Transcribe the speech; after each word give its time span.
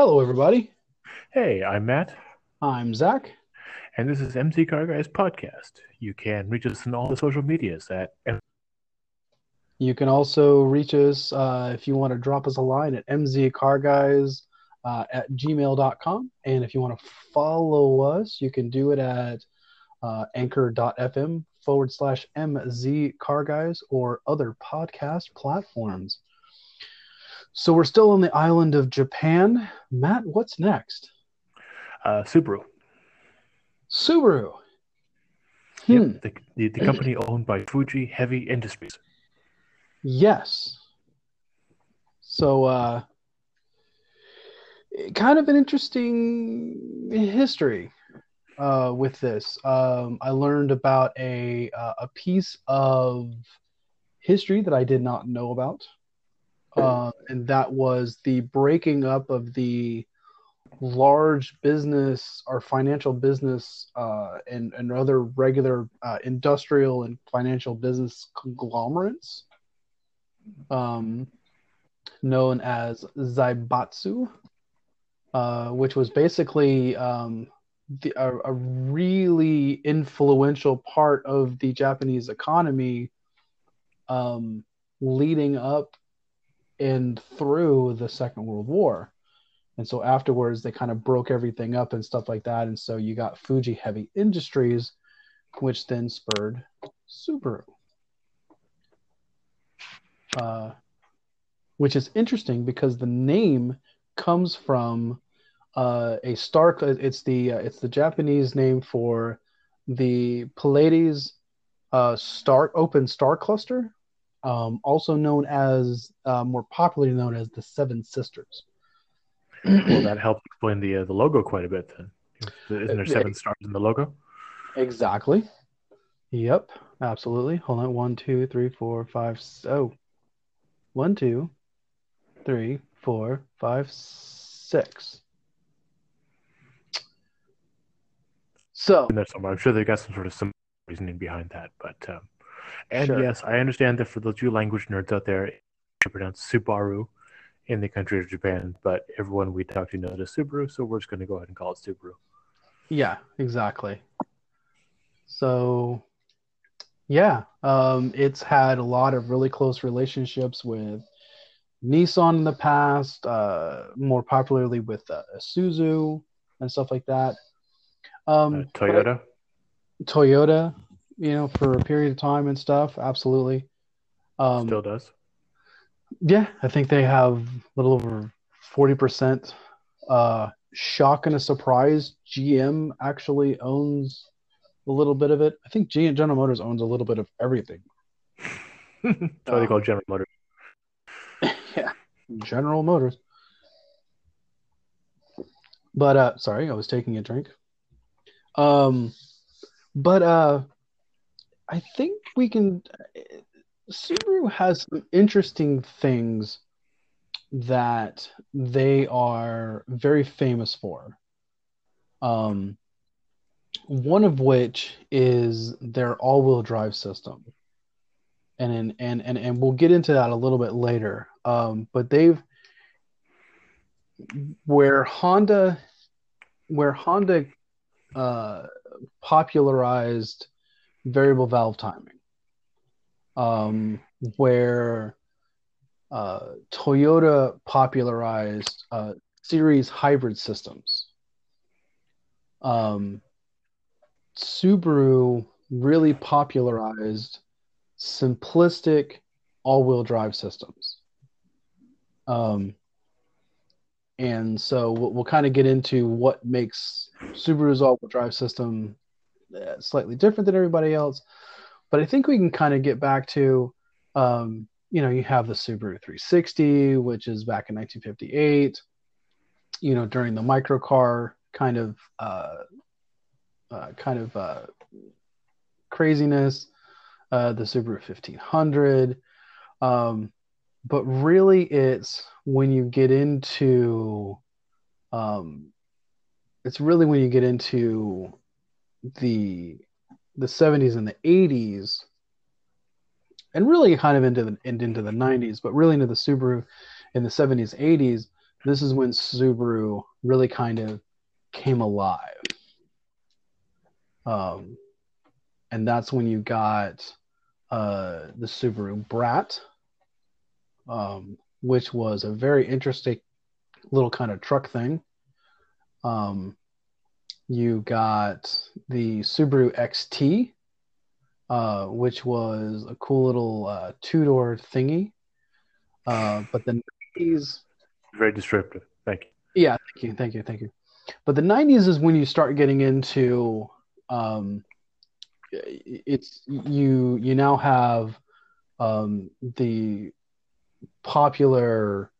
Hello, 0.00 0.20
everybody. 0.20 0.70
Hey, 1.32 1.64
I'm 1.64 1.86
Matt, 1.86 2.14
I'm 2.62 2.94
Zach. 2.94 3.32
and 3.96 4.08
this 4.08 4.20
is 4.20 4.36
MZ 4.36 4.68
Car 4.70 4.86
Guys 4.86 5.08
Podcast. 5.08 5.80
You 5.98 6.14
can 6.14 6.48
reach 6.48 6.66
us 6.66 6.86
on 6.86 6.94
all 6.94 7.08
the 7.08 7.16
social 7.16 7.42
medias 7.42 7.90
at 7.90 8.10
You 9.80 9.96
can 9.96 10.06
also 10.06 10.62
reach 10.62 10.94
us 10.94 11.32
uh, 11.32 11.72
if 11.74 11.88
you 11.88 11.96
want 11.96 12.12
to 12.12 12.18
drop 12.20 12.46
us 12.46 12.58
a 12.58 12.60
line 12.60 12.94
at 12.94 13.08
mzcarguys 13.08 14.42
uh, 14.84 15.04
at 15.12 15.28
gmail.com. 15.32 16.30
And 16.44 16.62
if 16.62 16.74
you 16.74 16.80
want 16.80 16.96
to 16.96 17.04
follow 17.34 18.00
us, 18.02 18.38
you 18.40 18.52
can 18.52 18.70
do 18.70 18.92
it 18.92 19.00
at 19.00 19.40
uh, 20.00 20.26
anchor.fm 20.36 21.44
forward 21.64 21.90
slash 21.90 22.24
mzcarguys 22.36 23.78
or 23.90 24.20
other 24.28 24.56
podcast 24.62 25.34
platforms. 25.34 26.20
So 27.52 27.72
we're 27.72 27.84
still 27.84 28.10
on 28.10 28.20
the 28.20 28.34
island 28.34 28.74
of 28.74 28.90
Japan. 28.90 29.68
Matt, 29.90 30.24
what's 30.24 30.58
next? 30.58 31.10
uh, 32.04 32.22
Subaru. 32.24 32.62
Subaru. 33.90 34.52
Hmm. 35.86 35.92
Yep, 35.92 36.22
the, 36.22 36.32
the, 36.56 36.68
the 36.68 36.80
company 36.80 37.16
owned 37.16 37.46
by 37.46 37.64
Fuji 37.64 38.06
Heavy 38.06 38.38
Industries. 38.38 38.98
Yes. 40.02 40.78
So, 42.20 42.64
uh, 42.64 43.02
kind 45.14 45.38
of 45.38 45.48
an 45.48 45.56
interesting 45.56 47.10
history 47.10 47.90
uh, 48.58 48.92
with 48.94 49.18
this. 49.20 49.58
Um, 49.64 50.18
I 50.20 50.30
learned 50.30 50.70
about 50.70 51.12
a 51.18 51.70
uh, 51.70 51.94
a 51.98 52.08
piece 52.08 52.58
of 52.66 53.32
history 54.20 54.60
that 54.62 54.74
I 54.74 54.84
did 54.84 55.02
not 55.02 55.26
know 55.26 55.52
about, 55.52 55.86
uh, 56.78 57.10
and 57.28 57.46
that 57.46 57.70
was 57.70 58.18
the 58.24 58.40
breaking 58.40 59.04
up 59.04 59.30
of 59.30 59.52
the 59.54 60.06
large 60.80 61.60
business 61.60 62.42
or 62.46 62.60
financial 62.60 63.12
business 63.12 63.90
uh, 63.96 64.38
and, 64.46 64.72
and 64.74 64.92
other 64.92 65.22
regular 65.22 65.88
uh, 66.02 66.18
industrial 66.24 67.04
and 67.04 67.18
financial 67.32 67.74
business 67.74 68.28
conglomerates 68.40 69.44
um, 70.70 71.26
known 72.22 72.60
as 72.60 73.04
Zaibatsu, 73.16 74.30
uh, 75.34 75.70
which 75.70 75.96
was 75.96 76.10
basically 76.10 76.96
um, 76.96 77.48
the, 78.02 78.12
a, 78.16 78.38
a 78.44 78.52
really 78.52 79.74
influential 79.84 80.76
part 80.76 81.24
of 81.26 81.58
the 81.58 81.72
Japanese 81.72 82.28
economy 82.28 83.10
um, 84.08 84.64
leading 85.00 85.56
up 85.56 85.96
and 86.78 87.20
through 87.36 87.94
the 87.94 88.08
Second 88.08 88.46
World 88.46 88.68
War. 88.68 89.12
And 89.76 89.86
so 89.86 90.02
afterwards, 90.02 90.62
they 90.62 90.72
kind 90.72 90.90
of 90.90 91.04
broke 91.04 91.30
everything 91.30 91.76
up 91.76 91.92
and 91.92 92.04
stuff 92.04 92.28
like 92.28 92.44
that. 92.44 92.66
And 92.66 92.78
so 92.78 92.96
you 92.96 93.14
got 93.14 93.38
Fuji 93.38 93.74
Heavy 93.74 94.08
Industries, 94.14 94.92
which 95.60 95.86
then 95.86 96.08
spurred 96.08 96.64
Subaru. 97.08 97.62
Uh, 100.36 100.72
which 101.78 101.96
is 101.96 102.10
interesting 102.14 102.64
because 102.64 102.98
the 102.98 103.06
name 103.06 103.76
comes 104.16 104.54
from 104.54 105.20
uh, 105.74 106.16
a 106.24 106.34
star. 106.34 106.76
It's 106.80 107.22
the 107.22 107.52
uh, 107.52 107.58
it's 107.58 107.78
the 107.78 107.88
Japanese 107.88 108.54
name 108.54 108.80
for 108.80 109.40
the 109.86 110.46
Pleiades 110.56 111.34
uh, 111.92 112.16
star 112.16 112.70
open 112.74 113.06
star 113.06 113.36
cluster, 113.36 113.94
um, 114.48 114.80
also 114.82 115.14
known 115.14 115.44
as 115.46 116.10
uh, 116.24 116.42
more 116.44 116.64
popularly 116.70 117.14
known 117.14 117.34
as 117.36 117.48
the 117.50 117.60
Seven 117.62 118.02
Sisters. 118.02 118.62
Well, 119.64 120.02
that 120.02 120.18
helps 120.18 120.40
explain 120.46 120.80
the 120.80 120.98
uh, 120.98 121.04
the 121.04 121.12
logo 121.12 121.42
quite 121.42 121.64
a 121.64 121.68
bit. 121.68 121.92
Then, 121.96 122.10
isn't 122.82 122.96
there 122.96 123.06
seven 123.06 123.34
stars 123.34 123.56
in 123.62 123.72
the 123.72 123.80
logo? 123.80 124.14
Exactly. 124.76 125.42
Yep, 126.30 126.70
absolutely. 127.02 127.56
Hold 127.56 127.80
on. 127.80 127.92
One, 127.94 128.16
two, 128.16 128.46
three, 128.46 128.68
four, 128.68 129.04
five. 129.04 129.36
s- 129.36 129.66
Oh, 129.68 129.92
one, 130.92 131.14
two, 131.14 131.50
three, 132.46 132.78
four, 133.02 133.42
five, 133.58 133.90
six. 133.90 135.20
So, 138.72 139.08
In 139.08 139.16
there 139.16 139.26
somewhere. 139.26 139.52
I'm 139.52 139.58
sure 139.58 139.72
they 139.72 139.84
got 139.84 139.98
some 139.98 140.14
sort 140.14 140.26
of 140.26 140.32
some 140.32 140.52
reasoning 140.86 141.18
behind 141.18 141.50
that. 141.50 141.70
But 141.80 141.96
um, 142.08 142.20
and 142.90 143.06
Sure. 143.06 143.22
yes, 143.22 143.42
I 143.44 143.58
understand 143.58 143.98
that 143.98 144.06
for 144.08 144.20
those 144.20 144.40
you 144.42 144.50
language 144.50 144.86
nerds 144.88 145.12
out 145.12 145.24
there, 145.26 145.46
you 145.46 146.10
pronounce 146.10 146.40
Subaru 146.50 147.08
in 147.66 147.80
the 147.80 147.88
country 147.88 148.18
of 148.18 148.28
Japan, 148.28 148.76
but 148.82 149.06
everyone 149.18 149.52
we 149.52 149.64
talk 149.64 149.90
to 149.90 149.98
knows 149.98 150.14
it 150.18 150.22
as 150.22 150.34
Subaru, 150.34 150.70
so 150.70 150.84
we're 150.84 150.98
just 150.98 151.10
going 151.10 151.20
to 151.20 151.26
go 151.26 151.36
ahead 151.36 151.48
and 151.48 151.56
call 151.56 151.72
it 151.72 151.78
Subaru. 151.78 152.12
yeah, 152.88 153.16
exactly. 153.38 154.00
So, 155.26 156.02
yeah, 157.08 157.42
um, 157.62 158.12
it's 158.14 158.42
had 158.42 158.78
a 158.78 158.82
lot 158.82 159.12
of 159.14 159.28
really 159.28 159.50
close 159.50 159.84
relationships 159.84 160.64
with 160.64 161.02
Nissan 161.84 162.38
in 162.38 162.44
the 162.44 162.52
past, 162.54 163.26
uh, 163.26 163.88
more 163.96 164.22
popularly 164.22 164.80
with 164.80 165.08
uh, 165.10 165.22
Isuzu 165.36 166.22
and 166.60 166.72
stuff 166.72 166.90
like 166.90 167.04
that. 167.06 167.36
Um, 168.26 168.60
Uh, 168.74 168.78
Toyota. 168.78 169.20
Toyota, 170.04 170.74
you 171.18 171.32
know, 171.32 171.48
for 171.48 171.74
a 171.74 171.82
period 171.84 172.12
of 172.12 172.16
time 172.16 172.46
and 172.48 172.58
stuff. 172.58 172.96
Absolutely. 172.98 173.68
Um, 174.38 174.66
Still 174.68 174.82
does. 174.82 175.10
yeah, 176.20 176.46
I 176.62 176.68
think 176.68 176.88
they 176.88 177.02
have 177.02 177.38
a 177.38 177.48
little 177.76 177.92
over 177.92 178.32
40%. 178.74 179.52
Uh, 180.08 180.48
shock 180.72 181.26
and 181.26 181.34
a 181.34 181.40
surprise, 181.40 182.14
GM 182.26 182.90
actually 183.02 183.58
owns 183.60 184.28
a 184.86 184.92
little 184.92 185.14
bit 185.14 185.30
of 185.30 185.40
it. 185.40 185.58
I 185.66 185.68
think 185.68 185.88
G- 185.88 186.10
General 186.12 186.36
Motors 186.36 186.60
owns 186.60 186.80
a 186.82 186.84
little 186.86 187.04
bit 187.04 187.18
of 187.18 187.26
everything. 187.40 187.82
That's 189.02 189.20
why 189.44 189.60
they 189.60 189.66
call 189.66 189.80
General 189.80 190.04
Motors. 190.08 190.26
yeah, 191.76 191.92
General 192.44 192.82
Motors. 192.82 193.16
But 195.94 196.16
uh 196.16 196.36
sorry, 196.38 196.70
I 196.70 196.74
was 196.74 196.86
taking 196.86 197.16
a 197.18 197.22
drink. 197.22 197.48
Um 198.54 199.12
but 199.94 200.22
uh 200.22 200.62
I 201.68 201.80
think 201.96 202.22
we 202.36 202.48
can 202.48 202.82
Subaru 203.90 204.50
has 204.50 204.86
some 204.90 205.04
interesting 205.12 205.82
things 205.82 206.58
that 207.52 208.30
they 208.52 209.06
are 209.06 209.84
very 209.88 210.24
famous 210.24 210.74
for. 210.74 211.16
Um 212.22 212.76
one 213.86 214.24
of 214.24 214.40
which 214.40 214.96
is 215.10 215.76
their 215.78 216.16
all-wheel 216.16 216.62
drive 216.62 216.94
system. 216.94 217.44
And 218.58 218.94
and 218.98 219.22
and 219.22 219.38
and 219.38 219.60
we'll 219.60 219.72
get 219.72 219.92
into 219.92 220.14
that 220.14 220.30
a 220.30 220.36
little 220.36 220.58
bit 220.58 220.72
later. 220.72 221.28
Um 221.44 221.88
but 221.92 222.10
they've 222.10 222.42
where 224.66 225.04
Honda 225.04 225.78
where 226.68 226.92
Honda 226.92 227.46
uh, 228.14 228.66
popularized 229.22 230.46
variable 231.12 231.46
valve 231.46 231.76
timing, 231.76 232.18
um, 233.36 234.00
where 234.36 235.16
uh, 236.10 236.40
Toyota 236.70 237.58
popularized 237.66 238.84
uh, 238.90 239.12
series 239.42 239.88
hybrid 239.88 240.38
systems. 240.38 241.06
Um, 242.62 243.20
Subaru 244.36 245.46
really 245.70 246.14
popularized 246.14 247.40
simplistic 247.98 249.18
all-wheel 249.64 250.04
drive 250.04 250.34
systems. 250.34 250.98
Um, 252.26 252.74
and 254.18 254.60
so 254.60 254.92
we'll, 254.92 255.12
we'll 255.12 255.24
kind 255.24 255.46
of 255.46 255.52
get 255.52 255.66
into 255.66 256.06
what 256.06 256.44
makes 256.44 257.10
Subaru's 257.32 257.82
all-wheel 257.82 258.08
drive 258.08 258.34
system 258.34 258.96
slightly 259.80 260.16
different 260.16 260.46
than 260.46 260.56
everybody 260.56 260.94
else. 260.94 261.22
But 261.90 262.00
I 262.00 262.06
think 262.06 262.26
we 262.26 262.36
can 262.36 262.50
kind 262.50 262.74
of 262.74 262.82
get 262.82 263.00
back 263.00 263.26
to, 263.28 263.72
um, 264.14 264.68
you 264.90 265.02
know, 265.02 265.10
you 265.10 265.22
have 265.24 265.46
the 265.46 265.54
Subaru 265.54 266.02
360, 266.02 266.96
which 266.96 267.28
is 267.28 267.44
back 267.44 267.70
in 267.70 267.76
1958. 267.76 268.80
You 269.80 269.94
know, 269.94 270.06
during 270.06 270.34
the 270.34 270.42
microcar 270.42 271.32
kind 271.52 271.76
of, 271.76 271.96
uh, 272.18 272.56
uh, 273.70 273.92
kind 273.96 274.18
of 274.18 274.36
uh, 274.36 274.62
craziness. 275.90 276.66
Uh, 277.30 277.52
the 277.52 277.64
Subaru 277.64 278.00
1500. 278.08 279.20
Um, 279.82 280.32
but 280.84 281.04
really 281.04 281.64
it's 281.64 282.24
when 282.44 282.72
you 282.72 282.84
get 282.84 283.10
into 283.10 284.38
um 285.12 285.72
it's 286.64 286.80
really 286.80 287.06
when 287.06 287.20
you 287.20 287.28
get 287.28 287.44
into 287.44 288.32
the 289.20 289.78
the 290.36 290.46
70s 290.46 290.96
and 290.96 291.06
the 291.06 291.16
80s 291.24 292.04
and 293.54 293.68
really 293.68 293.96
kind 293.96 294.16
of 294.16 294.24
into 294.24 294.44
the 294.44 294.58
and 294.64 294.82
into 294.82 295.02
the 295.02 295.10
90s 295.10 295.60
but 295.62 295.74
really 295.74 295.94
into 295.94 296.06
the 296.06 296.14
Subaru 296.14 296.64
in 297.14 297.22
the 297.22 297.28
70s 297.28 297.76
80s 297.78 298.28
this 298.64 298.82
is 298.82 298.94
when 298.94 299.10
Subaru 299.10 300.02
really 300.22 300.48
kind 300.48 300.78
of 300.78 301.00
came 301.52 301.80
alive. 301.80 302.20
Um, 304.26 304.76
and 305.70 305.86
that's 305.86 306.12
when 306.12 306.26
you 306.26 306.40
got 306.40 307.12
uh, 307.70 308.26
the 308.36 308.46
Subaru 308.46 309.06
Brat, 309.08 309.60
um, 310.88 311.38
which 311.62 311.94
was 311.94 312.24
a 312.24 312.32
very 312.32 312.66
interesting 312.66 313.20
little 313.90 314.10
kind 314.10 314.30
of 314.30 314.40
truck 314.40 314.70
thing. 314.70 315.02
Um, 316.04 316.56
you 317.48 317.80
got 317.82 318.54
the 318.88 319.20
Subaru 319.20 319.74
XT, 319.74 320.52
uh, 321.50 321.86
which 321.86 322.24
was 322.24 322.86
a 322.88 322.94
cool 322.96 323.26
little 323.26 323.66
uh, 323.66 323.92
two 324.00 324.24
door 324.24 324.56
thingy. 324.56 325.12
Uh, 326.06 326.42
but 326.52 326.64
the 326.64 326.82
90s. 327.18 327.60
Very 328.14 328.32
descriptive. 328.32 328.82
Thank 329.04 329.22
you. 329.24 329.62
Yeah, 329.62 329.76
thank 329.94 330.04
you, 330.04 330.12
thank 330.14 330.34
you, 330.34 330.42
thank 330.42 330.60
you. 330.60 330.70
But 331.24 331.34
the 331.34 331.42
90s 331.42 331.88
is 331.88 331.98
when 331.98 332.14
you 332.14 332.26
start 332.26 332.56
getting 332.56 332.82
into 332.82 333.68
um, 334.10 334.64
it's 335.50 336.42
you 336.46 337.18
you 337.22 337.34
now 337.34 337.56
have 337.56 338.18
um, 338.78 339.30
the 339.56 340.12
popular 341.02 342.10